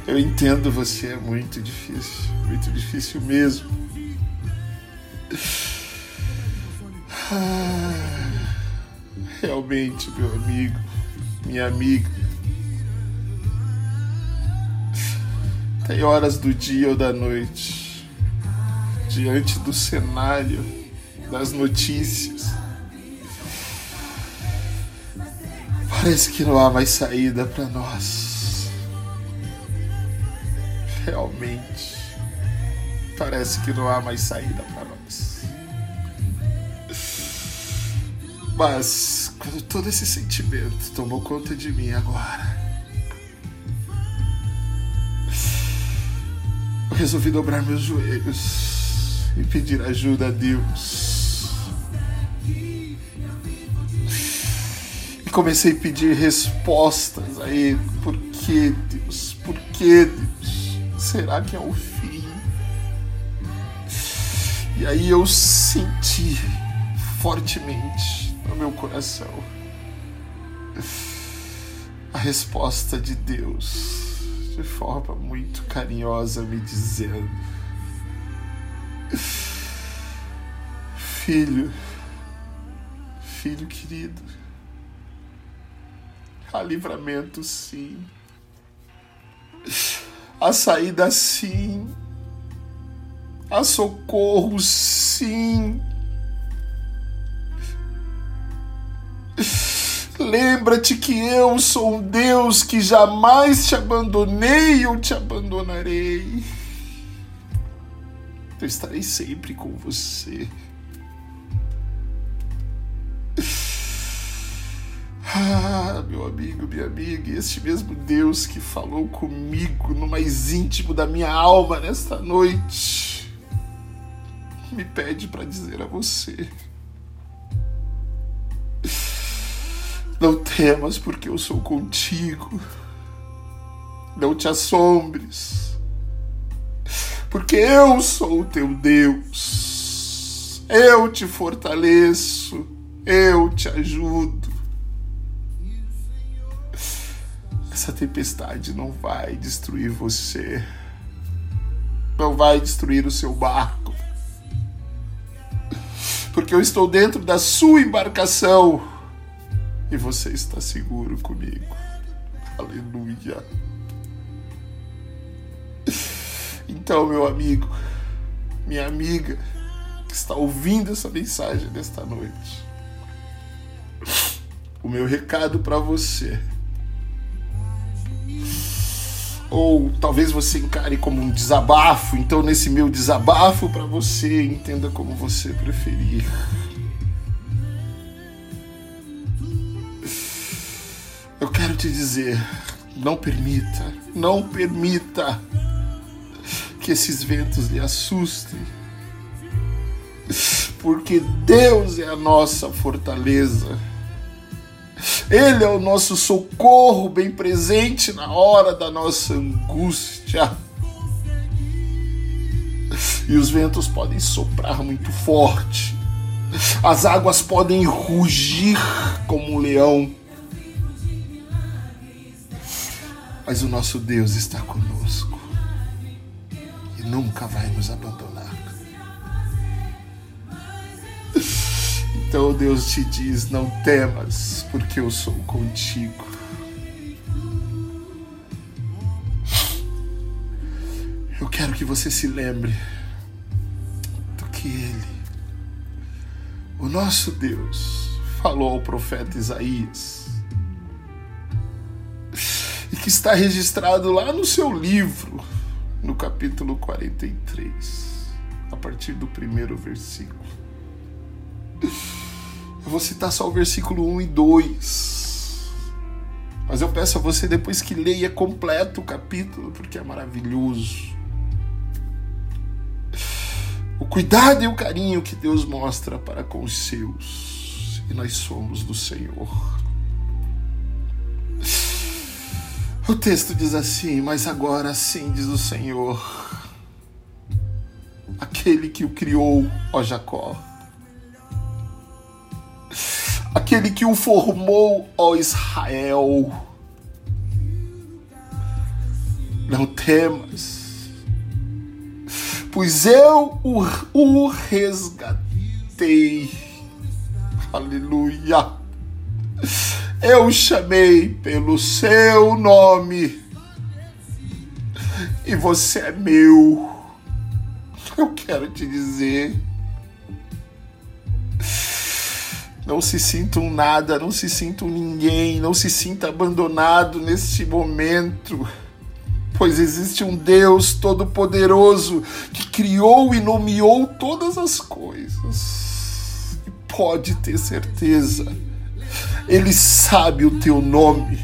eu 0.07 0.17
entendo 0.17 0.71
você, 0.71 1.07
é 1.07 1.17
muito 1.17 1.61
difícil, 1.61 2.33
muito 2.47 2.71
difícil 2.71 3.21
mesmo. 3.21 3.69
Ah 7.31 8.19
realmente, 9.41 10.11
meu 10.11 10.33
amigo, 10.33 10.79
minha 11.45 11.67
amiga. 11.67 12.09
Tem 15.89 16.03
horas 16.03 16.37
do 16.37 16.53
dia 16.53 16.89
ou 16.89 16.95
da 16.95 17.11
noite, 17.11 18.07
diante 19.09 19.57
do 19.57 19.73
cenário, 19.73 20.63
das 21.31 21.51
notícias. 21.51 22.45
Parece 25.89 26.29
que 26.29 26.43
não 26.43 26.59
há 26.59 26.69
mais 26.69 26.89
saída 26.89 27.43
para 27.43 27.65
nós. 27.65 28.69
Realmente, 31.07 31.97
parece 33.17 33.59
que 33.61 33.73
não 33.73 33.89
há 33.89 33.99
mais 33.99 34.21
saída 34.21 34.61
para 34.61 34.85
nós. 34.85 35.41
Mas 38.55 39.33
quando 39.39 39.59
todo 39.63 39.89
esse 39.89 40.05
sentimento 40.05 40.91
tomou 40.93 41.19
conta 41.19 41.55
de 41.55 41.73
mim 41.73 41.93
agora, 41.93 42.58
resolvi 46.99 47.31
dobrar 47.31 47.65
meus 47.65 47.79
joelhos 47.79 49.31
e 49.37 49.43
pedir 49.45 49.81
ajuda 49.81 50.27
a 50.27 50.31
Deus. 50.31 51.47
E 55.25 55.29
comecei 55.31 55.71
a 55.71 55.75
pedir 55.75 56.13
respostas 56.13 57.39
a 57.39 57.47
Ele. 57.47 57.79
Por 58.03 58.17
que, 58.17 58.71
Deus? 58.91 59.33
Por 59.45 59.55
que, 59.71 60.05
Deus? 60.05 60.77
Será 60.97 61.41
que 61.41 61.55
é 61.55 61.59
o 61.59 61.73
fim? 61.73 62.27
E 64.77 64.85
aí 64.85 65.09
eu 65.09 65.25
senti 65.25 66.37
fortemente 67.21 68.35
no 68.49 68.57
meu 68.57 68.73
coração 68.73 69.33
a 72.13 72.17
resposta 72.17 72.99
de 72.99 73.15
Deus 73.15 74.08
de 74.61 74.67
forma 74.67 75.15
muito 75.15 75.63
carinhosa 75.63 76.41
me 76.41 76.59
dizendo: 76.59 77.29
Filho, 80.97 81.71
filho 83.21 83.65
querido, 83.67 84.21
há 86.51 86.61
livramento 86.61 87.41
sim, 87.41 88.05
há 90.41 90.51
saída 90.51 91.09
sim, 91.09 91.87
há 93.49 93.63
socorro 93.63 94.59
sim 94.59 95.81
Lembra-te 100.19 100.97
que 100.97 101.17
eu 101.17 101.57
sou 101.59 101.95
um 101.95 102.01
Deus 102.01 102.61
que 102.61 102.81
jamais 102.81 103.67
te 103.67 103.75
abandonei 103.75 104.85
ou 104.85 104.97
te 104.97 105.13
abandonarei. 105.13 106.43
Eu 108.59 108.67
estarei 108.67 109.01
sempre 109.01 109.53
com 109.53 109.71
você. 109.77 110.45
Ah, 115.33 116.03
meu 116.09 116.25
amigo, 116.25 116.67
minha 116.67 116.85
amiga, 116.85 117.31
este 117.31 117.61
mesmo 117.61 117.95
Deus 117.95 118.45
que 118.45 118.59
falou 118.59 119.07
comigo 119.07 119.93
no 119.93 120.07
mais 120.07 120.51
íntimo 120.51 120.93
da 120.93 121.07
minha 121.07 121.31
alma 121.31 121.79
nesta 121.79 122.17
noite, 122.19 123.31
me 124.71 124.83
pede 124.83 125.27
para 125.27 125.45
dizer 125.45 125.81
a 125.81 125.85
você. 125.85 126.49
Temas, 130.59 130.97
porque 130.97 131.29
eu 131.29 131.37
sou 131.37 131.61
contigo. 131.61 132.59
Não 134.17 134.35
te 134.35 134.45
assombres, 134.45 135.77
porque 137.29 137.55
eu 137.55 138.01
sou 138.01 138.41
o 138.41 138.45
teu 138.45 138.67
Deus. 138.75 140.61
Eu 140.67 141.09
te 141.09 141.25
fortaleço, 141.25 142.67
eu 143.05 143.49
te 143.51 143.69
ajudo. 143.69 144.49
Essa 147.71 147.93
tempestade 147.93 148.73
não 148.73 148.91
vai 148.91 149.37
destruir 149.37 149.89
você, 149.89 150.61
não 152.17 152.35
vai 152.35 152.59
destruir 152.59 153.07
o 153.07 153.11
seu 153.11 153.33
barco, 153.33 153.95
porque 156.33 156.53
eu 156.53 156.59
estou 156.59 156.85
dentro 156.85 157.23
da 157.23 157.39
sua 157.39 157.79
embarcação 157.79 158.98
e 159.91 159.97
você 159.97 160.29
está 160.29 160.61
seguro 160.61 161.17
comigo. 161.19 161.75
Aleluia. 162.57 163.43
Então, 166.67 167.07
meu 167.07 167.25
amigo, 167.25 167.67
minha 168.67 168.85
amiga, 168.85 169.37
que 170.07 170.13
está 170.13 170.35
ouvindo 170.35 170.91
essa 170.91 171.09
mensagem 171.09 171.69
nesta 171.71 172.05
noite, 172.05 172.63
o 174.83 174.89
meu 174.89 175.05
recado 175.05 175.59
para 175.59 175.79
você, 175.79 176.39
ou 179.49 179.91
talvez 179.99 180.31
você 180.31 180.59
encare 180.59 180.95
como 180.97 181.21
um 181.21 181.31
desabafo, 181.31 182.15
então 182.15 182.43
nesse 182.43 182.69
meu 182.69 182.87
desabafo 182.87 183.67
para 183.69 183.85
você, 183.85 184.43
entenda 184.43 184.89
como 184.89 185.15
você 185.15 185.53
preferir. 185.53 186.23
Te 191.79 191.89
dizer, 191.89 192.37
não 192.97 193.15
permita, 193.15 193.93
não 194.13 194.43
permita 194.43 195.39
que 196.81 196.91
esses 196.91 197.23
ventos 197.23 197.67
lhe 197.67 197.79
assustem. 197.79 198.59
Porque 200.79 201.21
Deus 201.45 201.97
é 201.97 202.05
a 202.05 202.17
nossa 202.17 202.67
fortaleza. 202.69 203.79
Ele 205.31 205.63
é 205.63 205.69
o 205.69 205.79
nosso 205.79 206.17
socorro 206.17 207.07
bem 207.07 207.31
presente 207.31 208.11
na 208.11 208.29
hora 208.29 208.75
da 208.75 208.91
nossa 208.91 209.33
angústia. 209.33 210.51
E 213.25 213.37
os 213.37 213.49
ventos 213.49 213.87
podem 213.87 214.19
soprar 214.19 214.83
muito 214.83 215.09
forte. 215.13 215.95
As 216.83 217.05
águas 217.05 217.41
podem 217.41 217.85
rugir 217.85 218.77
como 219.27 219.53
um 219.53 219.59
leão. 219.59 220.18
Mas 223.49 223.63
o 223.63 223.67
nosso 223.67 223.97
Deus 223.97 224.35
está 224.35 224.61
conosco. 224.61 225.41
E 226.99 227.01
nunca 227.01 227.47
vai 227.47 227.65
nos 227.71 227.89
abandonar. 227.89 228.47
Então 232.13 232.53
Deus 232.53 232.91
te 232.91 233.03
diz: 233.03 233.49
não 233.49 233.67
temas, 233.83 234.67
porque 234.69 234.99
eu 234.99 235.09
sou 235.09 235.33
contigo. 235.47 236.27
Eu 241.41 241.49
quero 241.49 241.73
que 241.73 241.83
você 241.83 242.11
se 242.11 242.27
lembre 242.27 242.75
do 244.37 244.45
que 244.51 244.67
Ele, 244.67 245.23
o 246.77 246.87
nosso 246.87 247.31
Deus, 247.31 248.11
falou 248.43 248.73
ao 248.73 248.81
profeta 248.81 249.39
Isaías 249.39 250.28
que 253.01 253.07
está 253.07 253.33
registrado 253.33 254.11
lá 254.11 254.33
no 254.33 254.45
seu 254.45 254.71
livro, 254.71 255.39
no 256.03 256.15
capítulo 256.15 256.75
43, 256.75 258.27
a 258.71 258.75
partir 258.75 259.13
do 259.13 259.25
primeiro 259.25 259.77
versículo. 259.77 260.39
Eu 261.81 262.91
vou 262.91 262.99
citar 262.99 263.31
só 263.31 263.47
o 263.47 263.51
versículo 263.51 264.05
1 264.15 264.21
e 264.21 264.25
2. 264.25 265.69
Mas 266.67 266.81
eu 266.81 266.89
peço 266.89 267.17
a 267.17 267.21
você 267.21 267.47
depois 267.47 267.81
que 267.81 267.95
leia 267.95 268.29
completo 268.29 269.01
o 269.01 269.03
capítulo, 269.03 269.71
porque 269.71 269.97
é 269.97 270.03
maravilhoso. 270.03 271.17
O 273.99 274.05
cuidado 274.05 274.63
e 274.63 274.67
o 274.67 274.75
carinho 274.75 275.21
que 275.21 275.35
Deus 275.35 275.65
mostra 275.65 276.19
para 276.19 276.43
com 276.43 276.63
os 276.63 276.77
seus. 276.77 278.03
E 278.09 278.13
nós 278.13 278.33
somos 278.33 278.83
do 278.83 278.93
Senhor. 278.93 279.49
O 283.09 283.15
texto 283.15 283.55
diz 283.55 283.73
assim: 283.73 284.21
Mas 284.21 284.45
agora 284.45 284.93
sim, 284.93 285.31
diz 285.31 285.47
o 285.47 285.57
Senhor, 285.57 286.23
aquele 288.39 288.87
que 288.87 289.03
o 289.03 289.09
criou, 289.09 289.65
ó 289.91 290.03
Jacó, 290.03 290.55
aquele 293.55 293.89
que 293.89 294.05
o 294.05 294.13
formou, 294.13 295.09
ó 295.17 295.35
Israel. 295.35 296.53
Não 299.67 299.87
temas, 299.87 301.09
pois 302.71 303.07
eu 303.07 303.59
o, 303.63 303.81
o 304.13 304.49
resgatei. 304.49 306.51
Aleluia 307.73 308.78
eu 310.21 310.51
chamei 310.51 311.29
pelo 311.29 311.77
seu 311.77 312.57
nome 312.57 313.41
e 315.45 315.55
você 315.55 315.99
é 315.99 316.11
meu. 316.11 316.89
Eu 318.17 318.33
quero 318.33 318.69
te 318.69 318.85
dizer. 318.85 319.55
Não 322.85 323.01
se 323.01 323.19
sinta 323.19 323.59
um 323.59 323.71
nada, 323.71 324.19
não 324.19 324.31
se 324.31 324.49
sinta 324.49 324.83
um 324.83 324.89
ninguém, 324.89 325.59
não 325.59 325.73
se 325.73 325.89
sinta 325.89 326.27
abandonado 326.27 327.19
neste 327.19 327.65
momento, 327.65 328.67
pois 329.57 329.79
existe 329.79 330.23
um 330.23 330.35
Deus 330.35 330.93
Todo-Poderoso 330.93 332.23
que 332.51 332.67
criou 332.67 333.33
e 333.33 333.39
nomeou 333.39 334.07
todas 334.07 334.57
as 334.57 334.79
coisas. 334.79 336.57
E 336.65 336.71
pode 336.87 337.35
ter 337.35 337.59
certeza 337.59 338.51
ele 339.49 339.73
sabe 339.73 340.45
o 340.45 340.59
teu 340.59 340.79
nome. 340.79 341.39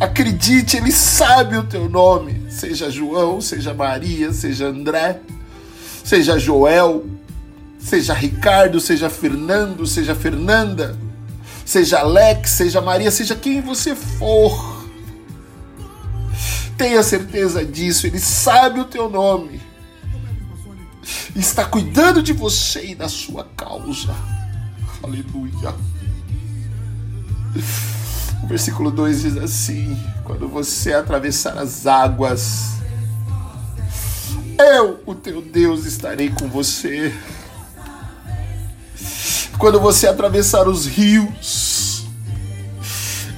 Acredite, 0.00 0.76
Ele 0.76 0.90
sabe 0.90 1.56
o 1.56 1.62
teu 1.62 1.88
nome. 1.88 2.42
Seja 2.50 2.90
João, 2.90 3.40
seja 3.40 3.72
Maria, 3.72 4.32
seja 4.32 4.66
André, 4.66 5.20
seja 6.04 6.38
Joel, 6.38 7.06
seja 7.78 8.12
Ricardo, 8.12 8.80
seja 8.80 9.08
Fernando, 9.08 9.86
seja 9.86 10.14
Fernanda, 10.14 10.98
seja 11.64 12.00
Alex, 12.00 12.50
seja 12.50 12.80
Maria, 12.80 13.10
seja 13.10 13.36
quem 13.36 13.60
você 13.60 13.94
for. 13.94 14.84
Tenha 16.76 17.02
certeza 17.02 17.64
disso, 17.64 18.06
Ele 18.06 18.18
sabe 18.18 18.80
o 18.80 18.84
teu 18.84 19.08
nome 19.08 19.60
está 21.40 21.64
cuidando 21.64 22.22
de 22.22 22.32
você 22.32 22.86
e 22.86 22.94
da 22.94 23.08
sua 23.08 23.44
causa. 23.56 24.14
Aleluia. 25.02 25.74
O 28.42 28.46
versículo 28.46 28.90
2 28.90 29.22
diz 29.22 29.36
assim: 29.36 29.98
Quando 30.24 30.48
você 30.48 30.92
atravessar 30.94 31.58
as 31.58 31.86
águas, 31.86 32.76
eu, 34.58 35.02
o 35.04 35.14
teu 35.14 35.42
Deus, 35.42 35.84
estarei 35.84 36.30
com 36.30 36.48
você. 36.48 37.14
Quando 39.58 39.80
você 39.80 40.06
atravessar 40.06 40.68
os 40.68 40.86
rios, 40.86 42.06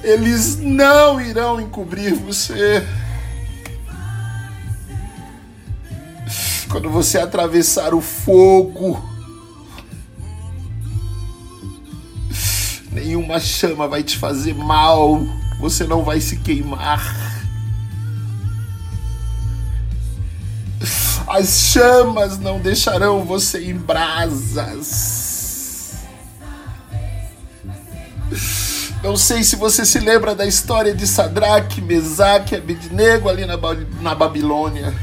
eles 0.03 0.57
não 0.57 1.19
irão 1.19 1.59
encobrir 1.59 2.13
você. 2.13 2.85
Quando 6.71 6.89
você 6.89 7.17
atravessar 7.17 7.93
o 7.95 8.01
fogo, 8.01 9.03
nenhuma 12.91 13.39
chama 13.39 13.87
vai 13.87 14.03
te 14.03 14.17
fazer 14.17 14.53
mal, 14.53 15.19
você 15.59 15.83
não 15.85 16.03
vai 16.03 16.21
se 16.21 16.37
queimar. 16.37 17.29
As 21.27 21.71
chamas 21.71 22.37
não 22.39 22.59
deixarão 22.59 23.23
você 23.23 23.65
em 23.65 23.75
brasas. 23.75 24.99
Não 29.03 29.15
sei 29.15 29.43
se 29.43 29.55
você 29.55 29.85
se 29.85 29.99
lembra 29.99 30.35
da 30.35 30.45
história 30.45 30.93
de 30.93 31.07
Sadraque, 31.07 31.81
Mesaque 31.81 32.53
e 32.53 32.57
Abednego 32.57 33.29
ali 33.29 33.45
na, 33.45 33.57
na 34.01 34.13
Babilônia. 34.13 34.93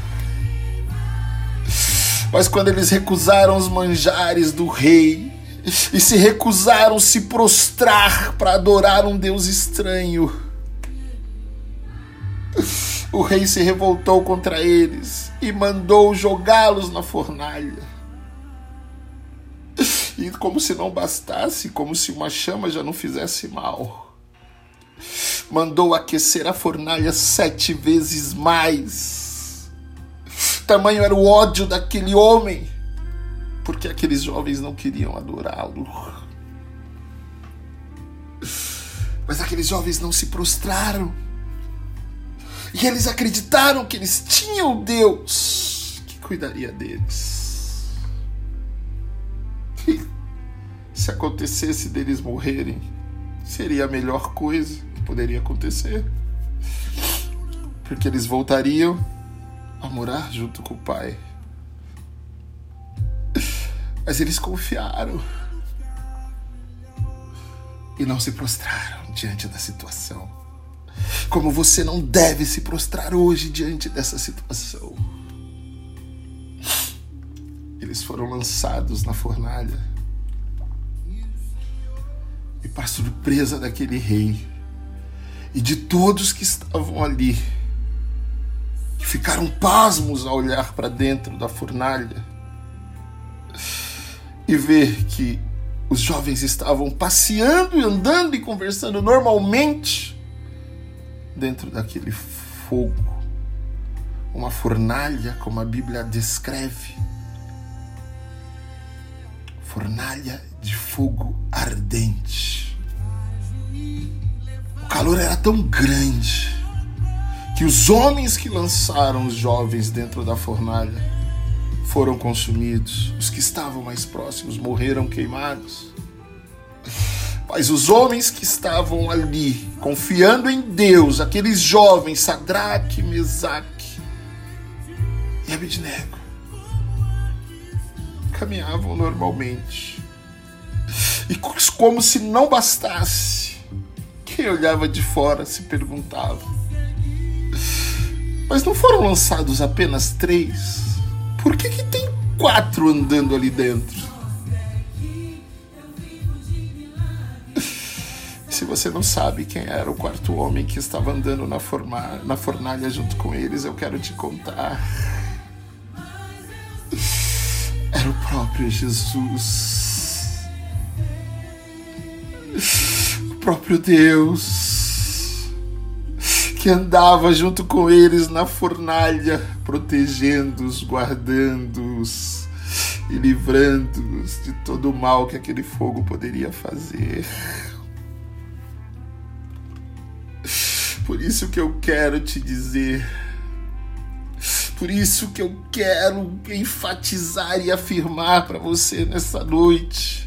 Mas 2.31 2.47
quando 2.47 2.67
eles 2.67 2.89
recusaram 2.89 3.55
os 3.55 3.69
manjares 3.69 4.51
do 4.51 4.67
rei 4.67 5.31
e 5.93 5.99
se 5.99 6.17
recusaram 6.17 6.99
se 6.99 7.21
prostrar 7.21 8.33
para 8.33 8.53
adorar 8.53 9.05
um 9.05 9.17
Deus 9.17 9.45
estranho, 9.45 10.31
o 13.11 13.21
rei 13.21 13.47
se 13.47 13.61
revoltou 13.61 14.23
contra 14.23 14.61
eles 14.61 15.31
e 15.41 15.51
mandou 15.51 16.13
jogá-los 16.13 16.91
na 16.91 17.01
fornalha. 17.01 17.97
E 20.17 20.29
como 20.31 20.59
se 20.59 20.73
não 20.73 20.89
bastasse, 20.89 21.69
como 21.69 21.95
se 21.95 22.11
uma 22.11 22.29
chama 22.29 22.69
já 22.69 22.81
não 22.83 22.91
fizesse 22.91 23.47
mal, 23.47 24.17
mandou 25.49 25.93
aquecer 25.93 26.47
a 26.47 26.53
fornalha 26.53 27.13
sete 27.13 27.73
vezes 27.73 28.33
mais 28.33 29.26
Tamanho 30.67 31.01
era 31.01 31.15
o 31.15 31.25
ódio 31.25 31.65
daquele 31.65 32.13
homem, 32.13 32.69
porque 33.63 33.87
aqueles 33.87 34.21
jovens 34.21 34.59
não 34.59 34.75
queriam 34.75 35.15
adorá-lo. 35.15 35.87
Mas 39.25 39.39
aqueles 39.39 39.65
jovens 39.65 40.01
não 40.01 40.11
se 40.11 40.25
prostraram. 40.25 41.13
E 42.73 42.85
eles 42.85 43.07
acreditaram 43.07 43.85
que 43.85 43.95
eles 43.95 44.21
tinham 44.27 44.83
Deus 44.83 46.01
que 46.05 46.19
cuidaria 46.19 46.69
deles. 46.69 47.87
E 49.87 50.01
se 50.93 51.09
acontecesse 51.11 51.87
deles 51.87 52.19
morrerem, 52.19 52.81
seria 53.45 53.85
a 53.85 53.87
melhor 53.87 54.33
coisa 54.33 54.81
que 54.95 55.01
poderia 55.03 55.39
acontecer. 55.39 56.03
Porque 57.85 58.05
eles 58.05 58.25
voltariam 58.25 59.16
a 59.81 59.89
morar 59.89 60.31
junto 60.31 60.61
com 60.61 60.73
o 60.73 60.77
pai. 60.77 61.17
Mas 64.05 64.19
eles 64.19 64.39
confiaram 64.39 65.21
e 67.99 68.05
não 68.05 68.19
se 68.19 68.31
prostraram 68.31 69.11
diante 69.13 69.47
da 69.47 69.57
situação. 69.57 70.29
Como 71.29 71.51
você 71.51 71.83
não 71.83 71.99
deve 71.99 72.45
se 72.45 72.61
prostrar 72.61 73.13
hoje 73.13 73.49
diante 73.49 73.89
dessa 73.89 74.17
situação. 74.17 74.95
Eles 77.79 78.03
foram 78.03 78.29
lançados 78.29 79.03
na 79.03 79.13
fornalha. 79.13 79.79
E 82.63 82.67
para 82.67 82.87
surpresa 82.87 83.59
daquele 83.59 83.97
rei 83.97 84.47
e 85.53 85.61
de 85.61 85.75
todos 85.75 86.33
que 86.33 86.43
estavam 86.43 87.03
ali, 87.03 87.37
ficaram 89.05 89.47
pasmos 89.47 90.25
a 90.25 90.33
olhar 90.33 90.73
para 90.73 90.89
dentro 90.89 91.37
da 91.37 91.47
fornalha 91.47 92.23
e 94.47 94.55
ver 94.55 95.05
que 95.05 95.39
os 95.89 95.99
jovens 95.99 96.43
estavam 96.43 96.89
passeando 96.89 97.77
e 97.77 97.83
andando 97.83 98.35
e 98.35 98.39
conversando 98.39 99.01
normalmente 99.01 100.19
dentro 101.35 101.69
daquele 101.69 102.11
fogo 102.11 103.17
uma 104.37 104.51
fornalha, 104.51 105.35
como 105.39 105.59
a 105.59 105.65
Bíblia 105.65 106.03
descreve. 106.03 106.95
Fornalha 109.63 110.41
de 110.61 110.75
fogo 110.75 111.35
ardente. 111.51 112.77
O 114.83 114.87
calor 114.87 115.19
era 115.19 115.35
tão 115.35 115.61
grande 115.63 116.56
que 117.57 117.65
os 117.65 117.89
homens 117.89 118.37
que 118.37 118.49
lançaram 118.49 119.25
os 119.25 119.33
jovens 119.33 119.89
dentro 119.89 120.23
da 120.23 120.35
fornalha 120.35 121.01
foram 121.87 122.15
consumidos. 122.15 123.11
Os 123.17 123.31
que 123.31 123.39
estavam 123.39 123.81
mais 123.81 124.05
próximos 124.05 124.59
morreram 124.59 125.07
queimados. 125.07 125.87
Mas 127.49 127.71
os 127.71 127.89
homens 127.89 128.29
que 128.29 128.43
estavam 128.43 129.09
ali, 129.09 129.67
confiando 129.81 130.51
em 130.51 130.61
Deus, 130.61 131.19
aqueles 131.19 131.59
jovens, 131.59 132.19
Sadraque, 132.19 133.01
Mesaque 133.01 133.99
e 135.47 135.53
Abednego, 135.53 136.19
caminhavam 138.33 138.95
normalmente. 138.95 139.99
E 141.27 141.35
como 141.75 142.03
se 142.03 142.19
não 142.19 142.47
bastasse, 142.47 143.57
quem 144.23 144.47
olhava 144.47 144.87
de 144.87 145.01
fora 145.01 145.43
se 145.43 145.63
perguntava: 145.63 146.56
Mas 148.49 148.63
não 148.63 148.73
foram 148.73 149.05
lançados 149.05 149.61
apenas 149.61 150.11
três? 150.11 150.97
Por 151.43 151.57
que, 151.57 151.69
que 151.69 151.83
tem 151.83 152.09
quatro 152.37 152.89
andando 152.89 153.35
ali 153.35 153.49
dentro? 153.49 154.07
Se 158.49 158.63
você 158.63 158.89
não 158.89 159.03
sabe 159.03 159.43
quem 159.45 159.63
era 159.63 159.91
o 159.91 159.95
quarto 159.95 160.33
homem 160.35 160.65
que 160.65 160.79
estava 160.79 161.11
andando 161.11 161.45
na, 161.45 161.59
forma, 161.59 162.21
na 162.23 162.37
fornalha 162.37 162.89
junto 162.89 163.17
com 163.17 163.35
eles, 163.35 163.65
eu 163.65 163.73
quero 163.73 163.99
te 163.99 164.13
contar. 164.13 164.81
Era 167.91 168.09
o 168.09 168.13
próprio 168.27 168.69
Jesus. 168.69 169.75
O 173.31 173.35
próprio 173.47 173.79
Deus. 173.79 174.76
Que 176.59 176.69
andava 176.69 177.33
junto 177.33 177.63
com 177.63 177.89
eles 177.89 178.27
na 178.27 178.45
fornalha, 178.45 179.41
protegendo-os, 179.63 180.83
guardando-os 180.83 182.47
e 183.09 183.13
livrando-os 183.13 184.43
de 184.43 184.51
todo 184.65 184.89
o 184.89 184.93
mal 184.93 185.27
que 185.27 185.37
aquele 185.37 185.63
fogo 185.63 186.03
poderia 186.03 186.51
fazer. 186.51 187.25
Por 191.05 191.21
isso 191.21 191.47
que 191.47 191.59
eu 191.59 191.77
quero 191.79 192.19
te 192.19 192.37
dizer, 192.37 193.07
por 194.77 194.91
isso 194.91 195.29
que 195.29 195.41
eu 195.41 195.55
quero 195.71 196.37
enfatizar 196.49 197.59
e 197.59 197.71
afirmar 197.71 198.45
para 198.45 198.59
você 198.59 199.05
nessa 199.05 199.43
noite. 199.43 200.26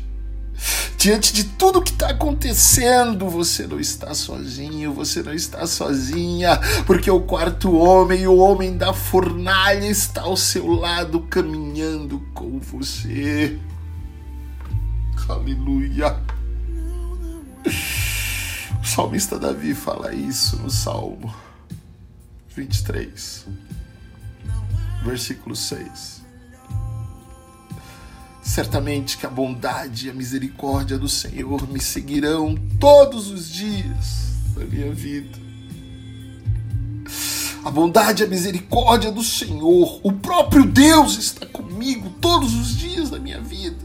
Diante 1.00 1.32
de 1.32 1.44
tudo 1.44 1.80
que 1.80 1.92
está 1.92 2.10
acontecendo, 2.10 3.26
você 3.30 3.66
não 3.66 3.80
está 3.80 4.12
sozinho, 4.12 4.92
você 4.92 5.22
não 5.22 5.32
está 5.32 5.66
sozinha, 5.66 6.60
porque 6.86 7.10
o 7.10 7.22
quarto 7.22 7.74
homem, 7.74 8.26
o 8.26 8.36
homem 8.36 8.76
da 8.76 8.92
fornalha, 8.92 9.86
está 9.86 10.20
ao 10.20 10.36
seu 10.36 10.66
lado 10.66 11.22
caminhando 11.22 12.20
com 12.34 12.60
você. 12.60 13.58
Aleluia. 15.26 16.20
O 18.82 18.86
salmista 18.86 19.38
Davi 19.38 19.74
fala 19.74 20.12
isso 20.12 20.58
no 20.58 20.68
Salmo 20.68 21.34
23, 22.54 23.46
versículo 25.02 25.56
6. 25.56 26.19
Certamente 28.50 29.16
que 29.16 29.24
a 29.24 29.30
bondade 29.30 30.08
e 30.08 30.10
a 30.10 30.12
misericórdia 30.12 30.98
do 30.98 31.08
Senhor 31.08 31.70
me 31.70 31.80
seguirão 31.80 32.56
todos 32.80 33.30
os 33.30 33.48
dias 33.48 34.34
da 34.56 34.64
minha 34.64 34.92
vida. 34.92 35.38
A 37.64 37.70
bondade 37.70 38.24
e 38.24 38.26
a 38.26 38.28
misericórdia 38.28 39.12
do 39.12 39.22
Senhor, 39.22 40.00
o 40.02 40.10
próprio 40.10 40.66
Deus 40.66 41.16
está 41.16 41.46
comigo 41.46 42.10
todos 42.20 42.52
os 42.54 42.76
dias 42.76 43.08
da 43.08 43.20
minha 43.20 43.40
vida. 43.40 43.78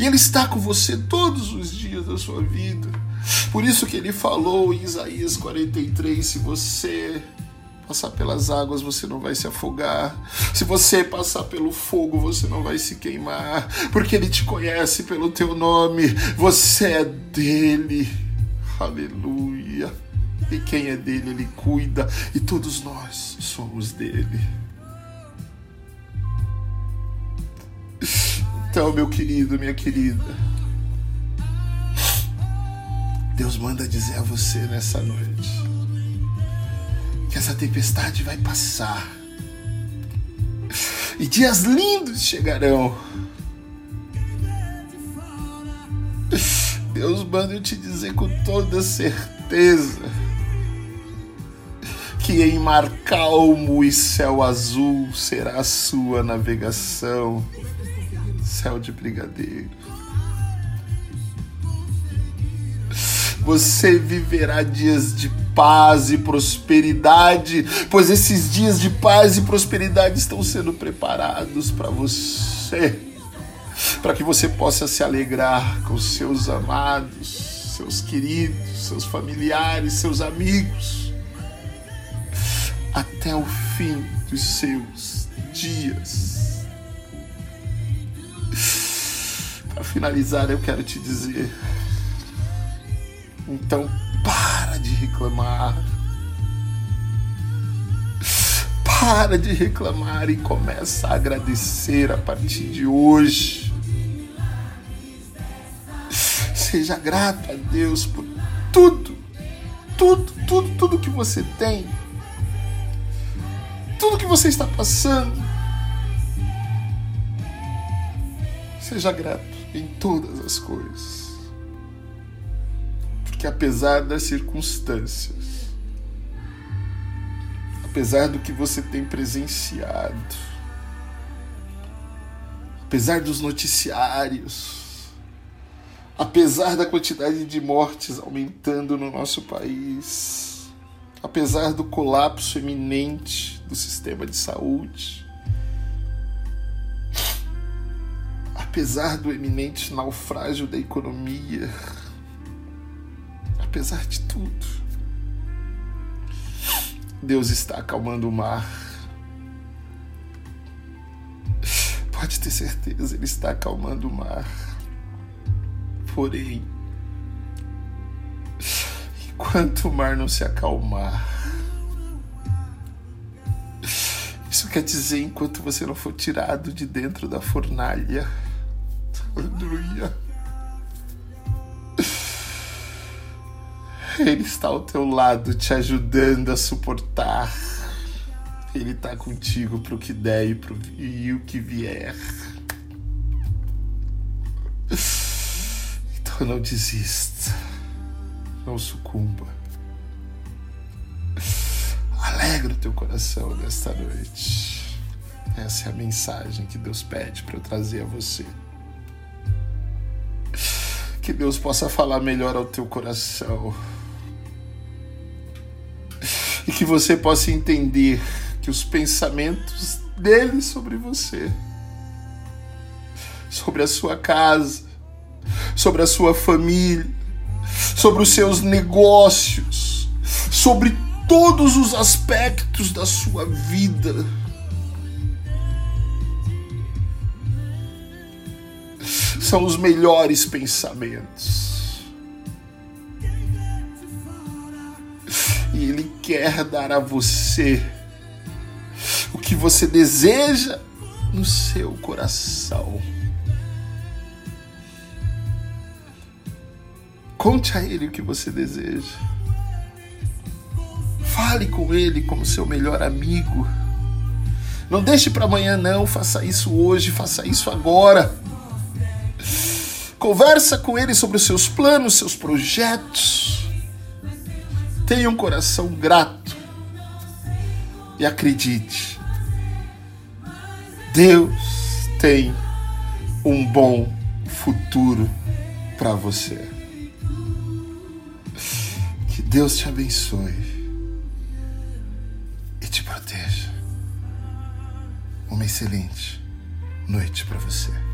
E 0.00 0.04
Ele 0.04 0.16
está 0.16 0.48
com 0.48 0.58
você 0.58 0.96
todos 0.96 1.52
os 1.52 1.70
dias 1.70 2.06
da 2.06 2.18
sua 2.18 2.42
vida. 2.42 2.88
Por 3.52 3.62
isso 3.62 3.86
que 3.86 3.96
ele 3.96 4.10
falou 4.10 4.74
em 4.74 4.82
Isaías 4.82 5.36
43: 5.36 6.26
se 6.26 6.40
você 6.40 7.22
passar 7.88 8.10
pelas 8.10 8.50
águas, 8.50 8.82
você 8.82 9.06
não 9.06 9.18
vai 9.18 9.34
se 9.34 9.46
afogar. 9.46 10.14
Se 10.52 10.62
você 10.62 11.02
passar 11.02 11.44
pelo 11.44 11.72
fogo, 11.72 12.20
você 12.20 12.46
não 12.46 12.62
vai 12.62 12.78
se 12.78 12.96
queimar, 12.96 13.66
porque 13.90 14.14
ele 14.14 14.28
te 14.28 14.44
conhece 14.44 15.04
pelo 15.04 15.30
teu 15.30 15.54
nome. 15.54 16.08
Você 16.36 16.92
é 16.92 17.04
dele. 17.04 18.06
Aleluia. 18.78 19.90
E 20.50 20.58
quem 20.60 20.88
é 20.88 20.96
dele, 20.96 21.30
ele 21.30 21.48
cuida, 21.56 22.06
e 22.34 22.40
todos 22.40 22.82
nós 22.82 23.38
somos 23.40 23.92
dele. 23.92 24.40
Então, 28.70 28.92
meu 28.92 29.08
querido, 29.08 29.58
minha 29.58 29.74
querida, 29.74 30.36
Deus 33.34 33.56
manda 33.56 33.88
dizer 33.88 34.18
a 34.18 34.22
você 34.22 34.58
nessa 34.58 35.02
noite 35.02 35.57
essa 37.38 37.54
tempestade 37.54 38.24
vai 38.24 38.36
passar 38.36 39.08
e 41.20 41.26
dias 41.26 41.62
lindos 41.62 42.20
chegarão. 42.20 42.98
Deus 46.92 47.22
manda 47.22 47.54
eu 47.54 47.62
te 47.62 47.76
dizer 47.76 48.12
com 48.14 48.28
toda 48.44 48.82
certeza 48.82 50.00
que 52.18 52.42
em 52.42 52.58
mar 52.58 52.90
calmo 53.04 53.84
e 53.84 53.92
céu 53.92 54.42
azul 54.42 55.08
será 55.14 55.60
a 55.60 55.64
sua 55.64 56.24
navegação, 56.24 57.44
céu 58.42 58.80
de 58.80 58.90
brigadeiro. 58.90 59.70
Você 63.40 63.96
viverá 63.96 64.64
dias 64.64 65.14
de 65.14 65.30
paz 65.58 66.12
e 66.12 66.18
prosperidade, 66.18 67.66
pois 67.90 68.08
esses 68.10 68.52
dias 68.52 68.80
de 68.80 68.88
paz 68.88 69.36
e 69.38 69.40
prosperidade 69.40 70.16
estão 70.16 70.40
sendo 70.40 70.72
preparados 70.72 71.72
para 71.72 71.90
você, 71.90 72.96
para 74.00 74.14
que 74.14 74.22
você 74.22 74.48
possa 74.48 74.86
se 74.86 75.02
alegrar 75.02 75.82
com 75.82 75.98
seus 75.98 76.48
amados, 76.48 77.74
seus 77.76 78.00
queridos, 78.00 78.86
seus 78.86 79.04
familiares, 79.04 79.94
seus 79.94 80.20
amigos, 80.20 81.12
até 82.94 83.34
o 83.34 83.44
fim 83.76 84.06
dos 84.30 84.40
seus 84.40 85.26
dias. 85.52 86.62
Para 89.74 89.82
finalizar, 89.82 90.48
eu 90.50 90.60
quero 90.60 90.84
te 90.84 91.00
dizer 91.00 91.52
então 93.48 93.90
para 94.24 94.78
de 94.78 94.94
reclamar. 94.94 95.76
Para 98.84 99.38
de 99.38 99.52
reclamar 99.52 100.28
e 100.28 100.36
começa 100.36 101.06
a 101.08 101.14
agradecer 101.14 102.10
a 102.10 102.18
partir 102.18 102.70
de 102.70 102.86
hoje. 102.86 103.72
Seja 106.54 106.98
grato 106.98 107.50
a 107.50 107.54
Deus 107.54 108.04
por 108.04 108.24
tudo, 108.72 109.16
tudo, 109.96 110.32
tudo, 110.46 110.68
tudo 110.76 110.98
que 110.98 111.10
você 111.10 111.42
tem, 111.58 111.86
tudo 113.98 114.18
que 114.18 114.26
você 114.26 114.48
está 114.48 114.66
passando. 114.66 115.42
Seja 118.80 119.12
grato 119.12 119.44
em 119.74 119.86
todas 119.86 120.40
as 120.40 120.58
coisas 120.58 121.27
que 123.38 123.46
apesar 123.46 124.02
das 124.02 124.24
circunstâncias, 124.24 125.68
apesar 127.84 128.26
do 128.26 128.40
que 128.40 128.50
você 128.50 128.82
tem 128.82 129.04
presenciado, 129.04 130.36
apesar 132.82 133.20
dos 133.20 133.40
noticiários, 133.40 135.06
apesar 136.18 136.76
da 136.76 136.84
quantidade 136.84 137.44
de 137.44 137.60
mortes 137.60 138.18
aumentando 138.18 138.98
no 138.98 139.08
nosso 139.08 139.42
país, 139.42 140.68
apesar 141.22 141.72
do 141.72 141.84
colapso 141.84 142.58
eminente 142.58 143.62
do 143.68 143.76
sistema 143.76 144.26
de 144.26 144.36
saúde, 144.36 145.24
apesar 148.52 149.16
do 149.16 149.32
eminente 149.32 149.94
naufrágio 149.94 150.66
da 150.66 150.76
economia, 150.76 151.72
apesar 153.68 154.06
de 154.06 154.20
tudo, 154.20 154.66
Deus 157.22 157.50
está 157.50 157.76
acalmando 157.78 158.28
o 158.28 158.32
mar. 158.32 158.66
Pode 162.10 162.40
ter 162.40 162.50
certeza, 162.50 163.14
Ele 163.14 163.24
está 163.24 163.50
acalmando 163.50 164.08
o 164.08 164.12
mar. 164.12 164.44
Porém, 166.14 166.64
enquanto 169.28 169.88
o 169.88 169.92
mar 169.92 170.16
não 170.16 170.26
se 170.26 170.42
acalmar, 170.42 171.28
isso 174.50 174.66
quer 174.68 174.82
dizer 174.82 175.20
enquanto 175.20 175.62
você 175.62 175.84
não 175.84 175.94
for 175.94 176.14
tirado 176.14 176.72
de 176.72 176.86
dentro 176.86 177.28
da 177.28 177.40
fornalha. 177.40 178.26
Aleluia. 179.36 180.27
Ele 184.18 184.42
está 184.42 184.68
ao 184.68 184.80
teu 184.80 185.08
lado, 185.08 185.54
te 185.54 185.72
ajudando 185.72 186.50
a 186.50 186.56
suportar. 186.56 187.54
Ele 188.74 188.90
está 188.90 189.16
contigo 189.16 189.78
para 189.78 189.94
o 189.94 189.98
que 189.98 190.12
der 190.12 190.48
e, 190.48 190.54
pro, 190.56 190.76
e 190.96 191.32
o 191.32 191.40
que 191.40 191.60
vier. 191.60 192.14
Então 196.20 196.46
não 196.46 196.60
desista. 196.60 197.54
Não 198.66 198.76
sucumba. 198.76 199.46
Alegra 202.20 202.72
o 202.72 202.76
teu 202.76 202.92
coração 202.92 203.56
nesta 203.56 203.92
noite. 203.94 204.98
Essa 205.56 205.88
é 205.88 205.92
a 205.92 205.94
mensagem 205.94 206.66
que 206.66 206.76
Deus 206.76 207.02
pede 207.02 207.44
para 207.44 207.56
eu 207.56 207.60
trazer 207.60 208.02
a 208.02 208.04
você. 208.04 208.44
Que 211.22 211.32
Deus 211.32 211.56
possa 211.56 211.88
falar 211.88 212.20
melhor 212.20 212.56
ao 212.56 212.64
teu 212.64 212.86
coração 212.86 213.74
e 216.68 216.70
que 216.70 216.84
você 216.84 217.16
possa 217.16 217.50
entender 217.50 218.20
que 218.60 218.68
os 218.68 218.84
pensamentos 218.84 220.00
dele 220.18 220.60
sobre 220.60 220.98
você, 220.98 221.50
sobre 223.48 223.82
a 223.82 223.86
sua 223.86 224.18
casa, 224.18 224.82
sobre 225.74 226.02
a 226.02 226.06
sua 226.06 226.34
família, 226.34 227.06
sobre 227.96 228.22
os 228.22 228.28
seus 228.28 228.60
negócios, 228.60 230.10
sobre 230.52 230.94
todos 231.26 231.74
os 231.78 231.94
aspectos 231.94 232.92
da 232.92 233.06
sua 233.06 233.46
vida. 233.46 234.26
São 239.40 239.64
os 239.64 239.78
melhores 239.78 240.44
pensamentos. 240.44 241.67
Quer 246.28 246.62
dar 246.62 246.92
a 246.92 246.98
você 246.98 247.82
o 249.32 249.38
que 249.38 249.54
você 249.54 249.86
deseja 249.86 250.78
no 251.32 251.42
seu 251.42 251.92
coração. 252.02 253.00
Conte 257.38 257.78
a 257.78 257.82
Ele 257.82 258.08
o 258.08 258.10
que 258.10 258.20
você 258.20 258.50
deseja. 258.50 259.16
Fale 261.24 261.64
com 261.64 261.94
Ele 261.94 262.20
como 262.20 262.44
seu 262.44 262.66
melhor 262.66 263.02
amigo. 263.02 263.66
Não 264.90 265.02
deixe 265.02 265.30
para 265.30 265.46
amanhã, 265.46 265.78
não. 265.78 266.06
Faça 266.06 266.44
isso 266.44 266.74
hoje, 266.74 267.10
faça 267.10 267.46
isso 267.46 267.70
agora. 267.70 268.38
Conversa 270.18 270.76
com 270.76 270.98
Ele 270.98 271.14
sobre 271.14 271.38
os 271.38 271.44
seus 271.44 271.66
planos, 271.66 272.16
seus 272.16 272.36
projetos 272.36 273.57
Tenha 275.08 275.30
um 275.30 275.34
coração 275.34 275.88
grato 275.88 276.54
e 278.18 278.26
acredite, 278.26 279.18
Deus 281.14 281.54
tem 282.20 282.54
um 283.42 283.64
bom 283.64 284.12
futuro 284.46 285.30
para 285.96 286.12
você. 286.12 286.68
Que 289.28 289.40
Deus 289.40 289.78
te 289.78 289.88
abençoe 289.88 291.02
e 292.82 292.86
te 292.86 293.02
proteja. 293.02 293.72
Uma 295.48 295.64
excelente 295.64 296.38
noite 297.08 297.46
para 297.46 297.58
você. 297.58 298.07